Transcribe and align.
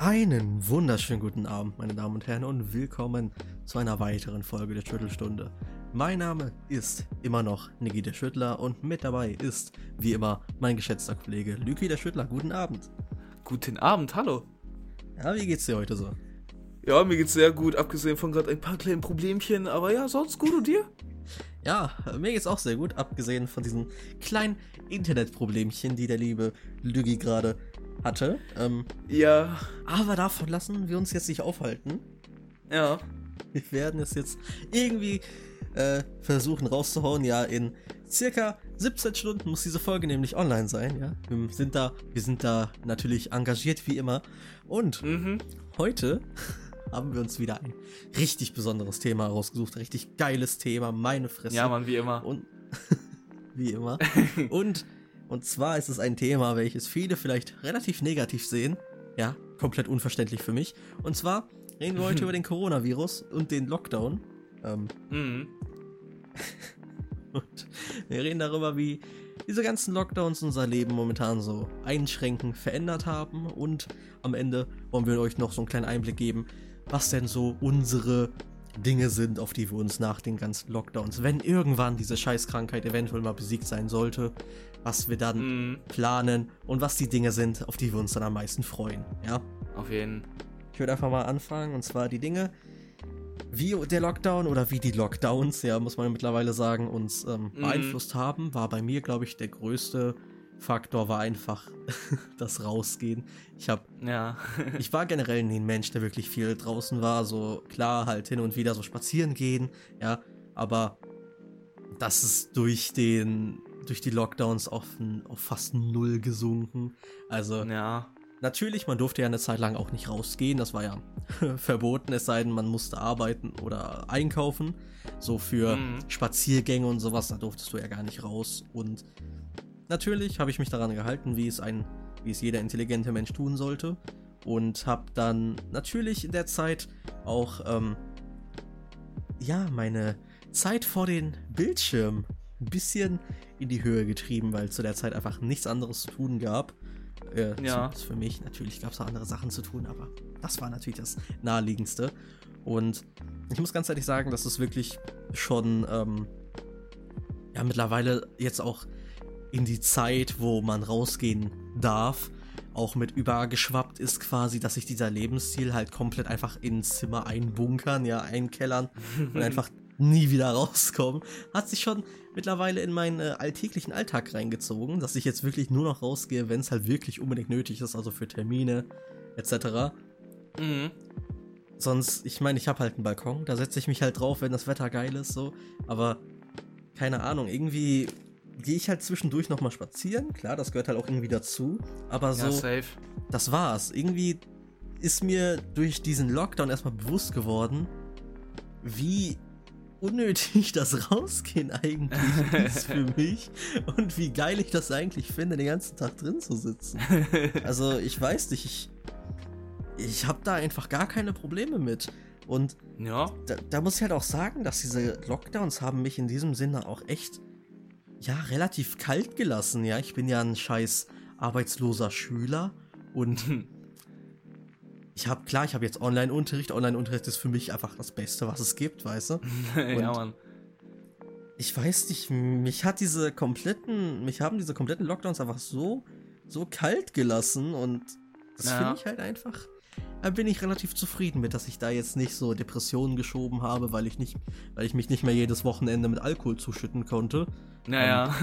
Einen 0.00 0.66
wunderschönen 0.66 1.20
guten 1.20 1.44
Abend, 1.44 1.76
meine 1.78 1.94
Damen 1.94 2.14
und 2.14 2.26
Herren, 2.26 2.44
und 2.44 2.72
willkommen 2.72 3.32
zu 3.66 3.76
einer 3.78 4.00
weiteren 4.00 4.42
Folge 4.42 4.72
der 4.72 4.80
Schüttelstunde. 4.80 5.50
Mein 5.92 6.20
Name 6.20 6.52
ist 6.70 7.04
immer 7.20 7.42
noch 7.42 7.68
Niki 7.80 8.00
der 8.00 8.14
Schüttler 8.14 8.60
und 8.60 8.82
mit 8.82 9.04
dabei 9.04 9.32
ist, 9.42 9.72
wie 9.98 10.14
immer, 10.14 10.40
mein 10.58 10.76
geschätzter 10.76 11.16
Kollege 11.16 11.52
Lüki 11.52 11.86
der 11.86 11.98
Schüttler. 11.98 12.24
Guten 12.24 12.50
Abend. 12.50 12.90
Guten 13.44 13.76
Abend, 13.76 14.14
hallo. 14.14 14.46
Ja, 15.18 15.34
wie 15.34 15.46
geht's 15.46 15.66
dir 15.66 15.76
heute 15.76 15.94
so? 15.94 16.08
Ja, 16.86 17.04
mir 17.04 17.18
geht's 17.18 17.34
sehr 17.34 17.52
gut, 17.52 17.76
abgesehen 17.76 18.16
von 18.16 18.32
gerade 18.32 18.52
ein 18.52 18.60
paar 18.60 18.78
kleinen 18.78 19.02
Problemchen, 19.02 19.66
aber 19.66 19.92
ja, 19.92 20.08
sonst 20.08 20.38
gut 20.38 20.54
und 20.54 20.66
dir? 20.66 20.86
Ja, 21.62 21.92
mir 22.18 22.32
geht's 22.32 22.46
auch 22.46 22.58
sehr 22.58 22.76
gut, 22.76 22.96
abgesehen 22.96 23.46
von 23.46 23.62
diesen 23.62 23.88
kleinen 24.18 24.56
Internetproblemchen, 24.88 25.94
die 25.94 26.06
der 26.06 26.16
liebe 26.16 26.54
Lügi 26.80 27.18
gerade 27.18 27.58
hatte. 28.04 28.38
Ähm, 28.56 28.84
ja. 29.08 29.56
Aber 29.86 30.16
davon 30.16 30.48
lassen 30.48 30.88
wir 30.88 30.98
uns 30.98 31.12
jetzt 31.12 31.28
nicht 31.28 31.40
aufhalten. 31.42 32.00
Ja. 32.70 32.98
Wir 33.52 33.62
werden 33.72 34.00
es 34.00 34.14
jetzt 34.14 34.38
irgendwie 34.72 35.20
äh, 35.74 36.02
versuchen 36.22 36.66
rauszuhauen. 36.66 37.24
Ja, 37.24 37.42
in 37.42 37.72
circa 38.08 38.58
17 38.76 39.14
Stunden 39.14 39.50
muss 39.50 39.62
diese 39.62 39.78
Folge 39.78 40.06
nämlich 40.06 40.36
online 40.36 40.68
sein. 40.68 40.98
Ja, 41.00 41.12
wir 41.28 41.52
sind 41.52 41.74
da, 41.74 41.92
wir 42.12 42.22
sind 42.22 42.44
da 42.44 42.70
natürlich 42.84 43.32
engagiert 43.32 43.86
wie 43.86 43.96
immer. 43.96 44.22
Und 44.66 45.02
Mhm. 45.02 45.38
heute 45.78 46.20
haben 46.92 47.12
wir 47.14 47.20
uns 47.20 47.38
wieder 47.38 47.60
ein 47.62 47.72
richtig 48.16 48.52
besonderes 48.52 48.98
Thema 49.00 49.26
rausgesucht. 49.26 49.76
Richtig 49.76 50.16
geiles 50.16 50.58
Thema, 50.58 50.92
meine 50.92 51.28
Fresse. 51.28 51.56
Ja, 51.56 51.68
Mann, 51.68 51.86
wie 51.86 51.96
immer. 51.96 52.24
Und 52.24 52.46
wie 53.54 53.72
immer. 53.72 53.98
Und 54.50 54.86
und 55.30 55.44
zwar 55.44 55.78
ist 55.78 55.88
es 55.88 56.00
ein 56.00 56.16
Thema, 56.16 56.56
welches 56.56 56.88
viele 56.88 57.16
vielleicht 57.16 57.62
relativ 57.62 58.02
negativ 58.02 58.44
sehen. 58.44 58.76
Ja, 59.16 59.36
komplett 59.58 59.86
unverständlich 59.86 60.42
für 60.42 60.52
mich. 60.52 60.74
Und 61.04 61.16
zwar 61.16 61.48
reden 61.78 61.96
wir 61.98 62.04
heute 62.04 62.22
über 62.24 62.32
den 62.32 62.42
Coronavirus 62.42 63.22
und 63.22 63.52
den 63.52 63.68
Lockdown. 63.68 64.20
Ähm, 64.64 64.88
Mhm. 65.08 65.48
und 67.32 67.66
wir 68.08 68.24
reden 68.24 68.40
darüber, 68.40 68.76
wie 68.76 68.98
diese 69.46 69.62
ganzen 69.62 69.94
Lockdowns 69.94 70.42
unser 70.42 70.66
Leben 70.66 70.96
momentan 70.96 71.40
so 71.40 71.68
einschränken, 71.84 72.52
verändert 72.52 73.06
haben. 73.06 73.46
Und 73.46 73.86
am 74.22 74.34
Ende 74.34 74.66
wollen 74.90 75.06
wir 75.06 75.20
euch 75.20 75.38
noch 75.38 75.52
so 75.52 75.60
einen 75.60 75.68
kleinen 75.68 75.86
Einblick 75.86 76.16
geben, 76.16 76.46
was 76.86 77.10
denn 77.10 77.28
so 77.28 77.56
unsere 77.60 78.30
Dinge 78.78 79.10
sind, 79.10 79.38
auf 79.38 79.52
die 79.52 79.70
wir 79.70 79.78
uns 79.78 80.00
nach 80.00 80.20
den 80.20 80.36
ganzen 80.36 80.72
Lockdowns, 80.72 81.22
wenn 81.22 81.40
irgendwann 81.40 81.96
diese 81.96 82.16
Scheißkrankheit 82.16 82.84
eventuell 82.84 83.20
mal 83.22 83.32
besiegt 83.34 83.66
sein 83.66 83.88
sollte, 83.88 84.32
was 84.84 85.08
wir 85.08 85.16
dann 85.16 85.38
Mhm. 85.72 85.78
planen 85.88 86.50
und 86.66 86.80
was 86.80 86.96
die 86.96 87.08
Dinge 87.08 87.32
sind, 87.32 87.66
auf 87.68 87.76
die 87.76 87.92
wir 87.92 87.98
uns 88.00 88.12
dann 88.12 88.22
am 88.22 88.32
meisten 88.34 88.62
freuen. 88.62 89.04
Ja, 89.26 89.40
Auf 89.76 89.90
jeden. 89.90 90.22
ich 90.72 90.78
würde 90.80 90.92
einfach 90.92 91.10
mal 91.10 91.22
anfangen 91.22 91.74
und 91.74 91.82
zwar 91.84 92.08
die 92.08 92.18
Dinge, 92.18 92.50
wie 93.52 93.74
der 93.90 94.00
Lockdown 94.00 94.46
oder 94.46 94.70
wie 94.70 94.78
die 94.78 94.92
Lockdowns, 94.92 95.62
ja, 95.62 95.78
muss 95.80 95.96
man 95.96 96.12
mittlerweile 96.12 96.52
sagen, 96.52 96.88
uns 96.88 97.24
ähm, 97.24 97.50
Mhm. 97.54 97.60
beeinflusst 97.60 98.14
haben, 98.14 98.54
war 98.54 98.68
bei 98.68 98.80
mir, 98.80 99.00
glaube 99.00 99.24
ich, 99.24 99.36
der 99.36 99.48
größte 99.48 100.14
Faktor 100.60 101.08
war 101.08 101.18
einfach 101.20 101.70
das 102.38 102.62
Rausgehen. 102.64 103.24
Ich 103.58 103.68
habe 103.68 103.82
Ja. 104.02 104.36
ich 104.78 104.92
war 104.92 105.06
generell 105.06 105.42
nie 105.42 105.56
ein 105.58 105.66
Mensch, 105.66 105.90
der 105.90 106.02
wirklich 106.02 106.28
viel 106.30 106.56
draußen 106.56 107.00
war. 107.02 107.24
So 107.24 107.62
klar, 107.68 108.06
halt 108.06 108.28
hin 108.28 108.40
und 108.40 108.56
wieder 108.56 108.74
so 108.74 108.82
spazieren 108.82 109.34
gehen, 109.34 109.70
ja. 110.00 110.20
Aber 110.54 110.98
das 111.98 112.22
ist 112.24 112.56
durch 112.56 112.92
den, 112.92 113.60
durch 113.86 114.00
die 114.00 114.10
Lockdowns 114.10 114.68
auf, 114.68 114.84
auf 115.28 115.38
fast 115.40 115.74
null 115.74 116.20
gesunken. 116.20 116.94
Also 117.28 117.64
ja. 117.64 118.08
natürlich, 118.40 118.86
man 118.86 118.98
durfte 118.98 119.22
ja 119.22 119.26
eine 119.26 119.38
Zeit 119.38 119.58
lang 119.58 119.76
auch 119.76 119.92
nicht 119.92 120.08
rausgehen. 120.08 120.58
Das 120.58 120.74
war 120.74 120.82
ja 120.84 120.98
verboten, 121.56 122.12
es 122.12 122.26
sei 122.26 122.42
denn, 122.42 122.52
man 122.52 122.66
musste 122.66 122.98
arbeiten 122.98 123.52
oder 123.62 124.10
einkaufen. 124.10 124.74
So 125.18 125.38
für 125.38 125.76
Mhm. 125.76 125.98
Spaziergänge 126.08 126.86
und 126.86 127.00
sowas, 127.00 127.28
da 127.28 127.36
durftest 127.36 127.72
du 127.72 127.78
ja 127.78 127.86
gar 127.86 128.02
nicht 128.02 128.22
raus. 128.22 128.64
Und 128.72 129.04
natürlich 129.90 130.40
habe 130.40 130.50
ich 130.50 130.58
mich 130.58 130.70
daran 130.70 130.94
gehalten, 130.94 131.36
wie 131.36 131.46
es 131.46 131.60
ein, 131.60 131.84
wie 132.24 132.30
es 132.30 132.40
jeder 132.40 132.60
intelligente 132.60 133.12
Mensch 133.12 133.32
tun 133.32 133.56
sollte. 133.56 133.96
Und 134.46 134.86
habe 134.86 135.04
dann 135.12 135.56
natürlich 135.70 136.24
in 136.24 136.32
der 136.32 136.46
Zeit 136.46 136.88
auch, 137.26 137.60
ähm, 137.66 137.96
ja, 139.38 139.66
meine 139.70 140.16
Zeit 140.50 140.86
vor 140.86 141.06
den 141.06 141.36
Bildschirm 141.50 142.24
ein 142.60 142.64
bisschen 142.66 143.18
in 143.58 143.68
die 143.68 143.84
Höhe 143.84 144.06
getrieben, 144.06 144.52
weil 144.54 144.70
zu 144.70 144.82
der 144.82 144.94
Zeit 144.94 145.12
einfach 145.12 145.40
nichts 145.42 145.66
anderes 145.66 146.02
zu 146.02 146.08
tun 146.10 146.38
gab. 146.38 146.72
Äh, 147.34 147.62
Ja. 147.62 147.90
für 147.90 148.16
mich. 148.16 148.42
Natürlich 148.42 148.80
gab 148.80 148.92
es 148.92 149.00
auch 149.00 149.06
andere 149.06 149.26
Sachen 149.26 149.50
zu 149.50 149.60
tun, 149.60 149.86
aber 149.86 150.08
das 150.40 150.60
war 150.60 150.70
natürlich 150.70 150.98
das 150.98 151.16
naheliegendste. 151.42 152.10
Und 152.64 153.04
ich 153.52 153.60
muss 153.60 153.72
ganz 153.72 153.88
ehrlich 153.88 154.04
sagen, 154.04 154.30
dass 154.30 154.46
es 154.46 154.58
wirklich 154.58 154.98
schon 155.32 155.86
ähm, 155.88 156.26
ja 157.54 157.62
mittlerweile 157.62 158.26
jetzt 158.38 158.60
auch 158.60 158.86
in 159.52 159.64
die 159.64 159.80
Zeit, 159.80 160.36
wo 160.38 160.62
man 160.62 160.82
rausgehen 160.82 161.50
darf, 161.80 162.30
auch 162.74 162.94
mit 162.94 163.12
übergeschwappt 163.12 163.98
ist 163.98 164.20
quasi, 164.20 164.60
dass 164.60 164.74
sich 164.74 164.86
dieser 164.86 165.10
Lebensstil 165.10 165.74
halt 165.74 165.90
komplett 165.90 166.26
einfach 166.26 166.58
ins 166.60 166.90
Zimmer 166.90 167.26
einbunkern, 167.26 168.04
ja, 168.04 168.20
einkellern 168.20 168.88
und 169.34 169.42
einfach 169.42 169.68
nie 169.98 170.30
wieder 170.30 170.50
rauskommen, 170.52 171.22
hat 171.52 171.68
sich 171.68 171.80
schon 171.80 172.04
mittlerweile 172.34 172.80
in 172.82 172.92
meinen 172.92 173.20
äh, 173.20 173.34
alltäglichen 173.38 173.92
Alltag 173.92 174.32
reingezogen, 174.34 175.00
dass 175.00 175.16
ich 175.16 175.24
jetzt 175.24 175.42
wirklich 175.42 175.70
nur 175.70 175.84
noch 175.84 176.02
rausgehe, 176.02 176.48
wenn 176.48 176.60
es 176.60 176.70
halt 176.70 176.86
wirklich 176.86 177.20
unbedingt 177.20 177.50
nötig 177.50 177.80
ist, 177.80 177.96
also 177.96 178.10
für 178.10 178.28
Termine 178.28 178.84
etc. 179.36 179.92
Mhm. 180.58 180.90
Sonst, 181.78 182.26
ich 182.26 182.40
meine, 182.40 182.58
ich 182.58 182.68
habe 182.68 182.80
halt 182.80 182.94
einen 182.94 183.04
Balkon, 183.04 183.44
da 183.46 183.56
setze 183.56 183.78
ich 183.78 183.88
mich 183.88 184.02
halt 184.02 184.20
drauf, 184.20 184.42
wenn 184.42 184.52
das 184.52 184.66
Wetter 184.66 184.90
geil 184.90 185.14
ist, 185.16 185.32
so. 185.32 185.54
Aber 185.86 186.18
keine 186.94 187.22
Ahnung, 187.22 187.48
irgendwie 187.48 188.06
gehe 188.60 188.76
ich 188.76 188.88
halt 188.88 189.02
zwischendurch 189.02 189.48
nochmal 189.48 189.70
spazieren. 189.70 190.32
Klar, 190.32 190.56
das 190.56 190.72
gehört 190.72 190.88
halt 190.88 190.98
auch 190.98 191.06
irgendwie 191.08 191.28
dazu. 191.28 191.78
Aber 192.08 192.32
so, 192.34 192.46
Ja, 192.46 192.52
safe. 192.52 192.84
das 193.30 193.50
war's. 193.52 193.90
Irgendwie 193.90 194.38
ist 195.00 195.22
mir 195.24 195.56
durch 195.74 196.02
diesen 196.02 196.28
Lockdown 196.28 196.70
erstmal 196.70 196.92
bewusst 196.94 197.32
geworden, 197.32 197.86
wie 198.82 199.36
unnötig 200.00 200.72
das 200.74 201.10
Rausgehen 201.10 201.70
eigentlich 201.70 202.20
ist 202.66 202.86
für 202.86 203.04
mich 203.16 203.50
und 203.96 204.16
wie 204.18 204.30
geil 204.30 204.58
ich 204.60 204.70
das 204.70 204.90
eigentlich 204.90 205.28
finde, 205.32 205.56
den 205.56 205.66
ganzen 205.66 205.96
Tag 205.96 206.16
drin 206.16 206.40
zu 206.40 206.56
sitzen. 206.56 206.98
Also 207.64 207.98
ich 207.98 208.18
weiß 208.20 208.50
nicht, 208.50 208.64
ich, 208.64 208.90
ich 209.98 210.26
habe 210.26 210.40
da 210.44 210.54
einfach 210.54 210.88
gar 210.88 211.06
keine 211.06 211.32
Probleme 211.32 211.78
mit. 211.78 212.12
Und 212.46 212.76
Ja. 212.98 213.30
da, 213.46 213.56
da 213.68 213.80
muss 213.80 213.96
ich 213.96 214.02
halt 214.02 214.12
auch 214.12 214.22
sagen, 214.22 214.64
dass 214.64 214.80
diese 214.80 215.20
Lockdowns 215.28 215.80
haben 215.82 216.02
mich 216.02 216.18
in 216.18 216.26
diesem 216.28 216.54
Sinne 216.54 216.86
auch 216.86 217.02
echt, 217.06 217.40
ja, 218.20 218.34
relativ 218.50 218.98
kalt 218.98 219.36
gelassen. 219.36 219.84
Ja, 219.84 219.98
ich 219.98 220.14
bin 220.14 220.28
ja 220.28 220.40
ein 220.40 220.56
scheiß 220.56 221.06
arbeitsloser 221.38 222.10
Schüler 222.10 222.72
und 223.14 223.42
ich 225.14 225.26
habe, 225.26 225.44
klar, 225.44 225.64
ich 225.64 225.74
habe 225.74 225.84
jetzt 225.84 226.00
Online-Unterricht. 226.00 226.70
Online-Unterricht 226.72 227.26
ist 227.26 227.36
für 227.36 227.48
mich 227.48 227.72
einfach 227.72 227.94
das 227.96 228.12
Beste, 228.12 228.46
was 228.46 228.60
es 228.60 228.76
gibt, 228.76 229.04
weißt 229.04 229.30
du? 229.30 229.40
ja, 229.76 230.12
Mann. 230.12 230.34
Ich 231.58 231.76
weiß 231.76 232.08
nicht, 232.08 232.30
mich 232.30 232.84
hat 232.86 233.00
diese 233.00 233.32
kompletten, 233.32 234.24
mich 234.24 234.40
haben 234.40 234.56
diese 234.58 234.72
kompletten 234.72 235.04
Lockdowns 235.04 235.40
einfach 235.40 235.58
so, 235.58 236.04
so 236.48 236.66
kalt 236.66 237.12
gelassen 237.12 237.74
und 237.74 238.02
das 238.56 238.66
Ja. 238.66 238.78
finde 238.78 238.94
ich 238.96 239.06
halt 239.06 239.18
einfach. 239.20 239.68
Bin 240.34 240.46
ich 240.46 240.62
relativ 240.62 240.94
zufrieden 240.94 241.40
mit, 241.40 241.54
dass 241.54 241.66
ich 241.66 241.78
da 241.78 241.90
jetzt 241.90 242.16
nicht 242.16 242.34
so 242.34 242.54
Depressionen 242.54 243.16
geschoben 243.16 243.62
habe, 243.62 243.92
weil 243.92 244.06
ich 244.06 244.18
nicht, 244.18 244.36
weil 244.74 244.84
ich 244.84 244.94
mich 244.94 245.08
nicht 245.08 245.24
mehr 245.24 245.34
jedes 245.34 245.64
Wochenende 245.64 246.08
mit 246.08 246.20
Alkohol 246.20 246.56
zuschütten 246.56 247.06
konnte. 247.06 247.46
Naja. 247.86 248.34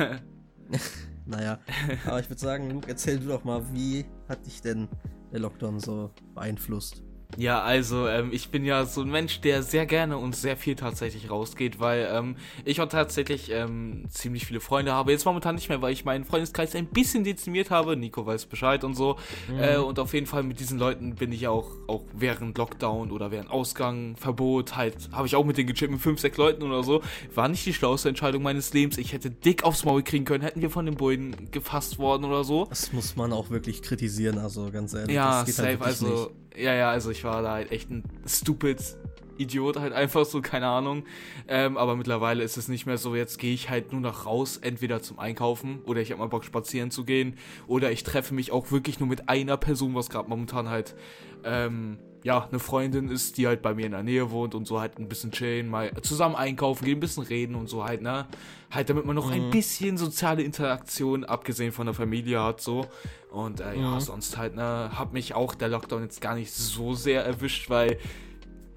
Naja, 1.27 1.59
aber 2.05 2.21
ich 2.21 2.29
würde 2.29 2.39
sagen, 2.39 2.69
Luke, 2.69 2.87
erzähl 2.87 3.19
du 3.19 3.27
doch 3.27 3.43
mal, 3.43 3.61
wie 3.73 4.05
hat 4.29 4.45
dich 4.45 4.61
denn 4.61 4.87
der 5.33 5.41
Lockdown 5.41 5.81
so 5.81 6.11
beeinflusst? 6.33 7.03
Ja, 7.35 7.61
also 7.61 8.07
ähm, 8.07 8.29
ich 8.31 8.49
bin 8.49 8.65
ja 8.65 8.85
so 8.85 9.01
ein 9.01 9.09
Mensch, 9.09 9.41
der 9.41 9.61
sehr 9.61 9.85
gerne 9.85 10.17
und 10.17 10.35
sehr 10.35 10.55
viel 10.57 10.75
tatsächlich 10.75 11.29
rausgeht, 11.29 11.79
weil 11.79 12.09
ähm, 12.11 12.35
ich 12.63 12.79
auch 12.81 12.87
tatsächlich 12.87 13.51
ähm, 13.51 14.05
ziemlich 14.09 14.45
viele 14.45 14.59
Freunde 14.59 14.93
habe. 14.93 15.11
Jetzt 15.11 15.25
momentan 15.25 15.55
nicht 15.55 15.69
mehr, 15.69 15.81
weil 15.81 15.93
ich 15.93 16.05
meinen 16.05 16.23
Freundeskreis 16.23 16.73
ein 16.75 16.87
bisschen 16.87 17.23
dezimiert 17.23 17.69
habe. 17.69 17.97
Nico 17.97 18.25
weiß 18.25 18.45
Bescheid 18.45 18.83
und 18.83 18.95
so. 18.95 19.17
Äh, 19.59 19.77
und 19.77 19.99
auf 19.99 20.13
jeden 20.13 20.25
Fall 20.25 20.43
mit 20.43 20.59
diesen 20.59 20.79
Leuten 20.79 21.15
bin 21.15 21.31
ich 21.31 21.47
auch, 21.47 21.69
auch 21.87 22.03
während 22.13 22.57
Lockdown 22.57 23.11
oder 23.11 23.29
während 23.29 23.51
Ausgang, 23.51 24.15
Verbot, 24.15 24.75
halt, 24.75 25.09
habe 25.11 25.27
ich 25.27 25.35
auch 25.35 25.45
mit 25.45 25.57
denen 25.57 25.67
gechillt, 25.67 25.91
mit 25.91 26.01
fünf, 26.01 26.19
sechs 26.19 26.37
Leuten 26.37 26.63
oder 26.63 26.83
so. 26.83 27.01
War 27.35 27.49
nicht 27.49 27.65
die 27.65 27.73
schlauste 27.73 28.09
Entscheidung 28.09 28.41
meines 28.41 28.73
Lebens. 28.73 28.97
Ich 28.97 29.13
hätte 29.13 29.29
dick 29.29 29.63
aufs 29.63 29.85
Maul 29.85 30.01
kriegen 30.01 30.25
können, 30.25 30.43
hätten 30.43 30.61
wir 30.61 30.69
von 30.69 30.85
den 30.85 30.95
Bullen 30.95 31.51
gefasst 31.51 31.99
worden 31.99 32.23
oder 32.23 32.43
so. 32.43 32.65
Das 32.65 32.93
muss 32.93 33.15
man 33.15 33.33
auch 33.33 33.49
wirklich 33.49 33.81
kritisieren, 33.81 34.37
also 34.37 34.71
ganz 34.71 34.93
ehrlich. 34.93 35.15
Ja, 35.15 35.43
geht 35.43 35.55
safe, 35.55 35.67
halt 35.67 35.81
also, 35.81 36.31
ja, 36.57 36.73
ja, 36.73 36.89
also 36.89 37.11
ich 37.11 37.23
war 37.23 37.41
da 37.41 37.53
halt 37.53 37.71
echt 37.71 37.89
ein 37.89 38.03
stupid 38.25 38.97
Idiot 39.37 39.77
halt 39.79 39.93
einfach 39.93 40.25
so, 40.25 40.41
keine 40.41 40.67
Ahnung. 40.67 41.03
Ähm, 41.47 41.77
aber 41.77 41.95
mittlerweile 41.95 42.43
ist 42.43 42.57
es 42.57 42.67
nicht 42.67 42.85
mehr 42.85 42.97
so, 42.97 43.15
jetzt 43.15 43.37
gehe 43.37 43.53
ich 43.53 43.69
halt 43.69 43.91
nur 43.91 44.01
noch 44.01 44.25
raus, 44.25 44.57
entweder 44.57 45.01
zum 45.01 45.19
Einkaufen 45.19 45.81
oder 45.85 46.01
ich 46.01 46.11
habe 46.11 46.19
mal 46.19 46.27
Bock 46.27 46.43
spazieren 46.43 46.91
zu 46.91 47.05
gehen 47.05 47.37
oder 47.67 47.91
ich 47.91 48.03
treffe 48.03 48.33
mich 48.33 48.51
auch 48.51 48.71
wirklich 48.71 48.99
nur 48.99 49.07
mit 49.07 49.29
einer 49.29 49.57
Person, 49.57 49.95
was 49.95 50.09
gerade 50.09 50.29
momentan 50.29 50.69
halt 50.69 50.95
ähm, 51.43 51.99
ja, 52.27 52.45
eine 52.51 52.59
Freundin 52.59 53.07
ist, 53.07 53.37
die 53.37 53.47
halt 53.47 53.61
bei 53.61 53.73
mir 53.73 53.85
in 53.85 53.93
der 53.93 54.03
Nähe 54.03 54.31
wohnt 54.31 54.53
und 54.53 54.67
so 54.67 54.81
halt 54.81 54.99
ein 54.99 55.07
bisschen 55.07 55.31
chillen, 55.31 55.69
mal 55.69 55.93
zusammen 56.01 56.35
einkaufen 56.35 56.83
gehen, 56.83 56.97
ein 56.97 56.99
bisschen 56.99 57.23
reden 57.23 57.55
und 57.55 57.69
so 57.69 57.85
halt, 57.85 58.01
ne? 58.01 58.27
Halt, 58.69 58.89
damit 58.89 59.05
man 59.05 59.15
noch 59.15 59.27
mhm. 59.27 59.45
ein 59.45 59.49
bisschen 59.49 59.95
soziale 59.95 60.43
Interaktion, 60.43 61.23
abgesehen 61.23 61.71
von 61.71 61.85
der 61.85 61.95
Familie 61.95 62.43
hat, 62.43 62.59
so. 62.59 62.85
Und 63.31 63.61
äh, 63.61 63.77
mhm. 63.77 63.81
ja, 63.81 64.01
sonst 64.01 64.37
halt, 64.37 64.57
ne, 64.57 64.91
hat 64.93 65.13
mich 65.13 65.35
auch 65.35 65.55
der 65.55 65.69
Lockdown 65.69 66.01
jetzt 66.01 66.19
gar 66.19 66.35
nicht 66.35 66.51
so 66.51 66.93
sehr 66.93 67.23
erwischt, 67.23 67.69
weil 67.69 67.97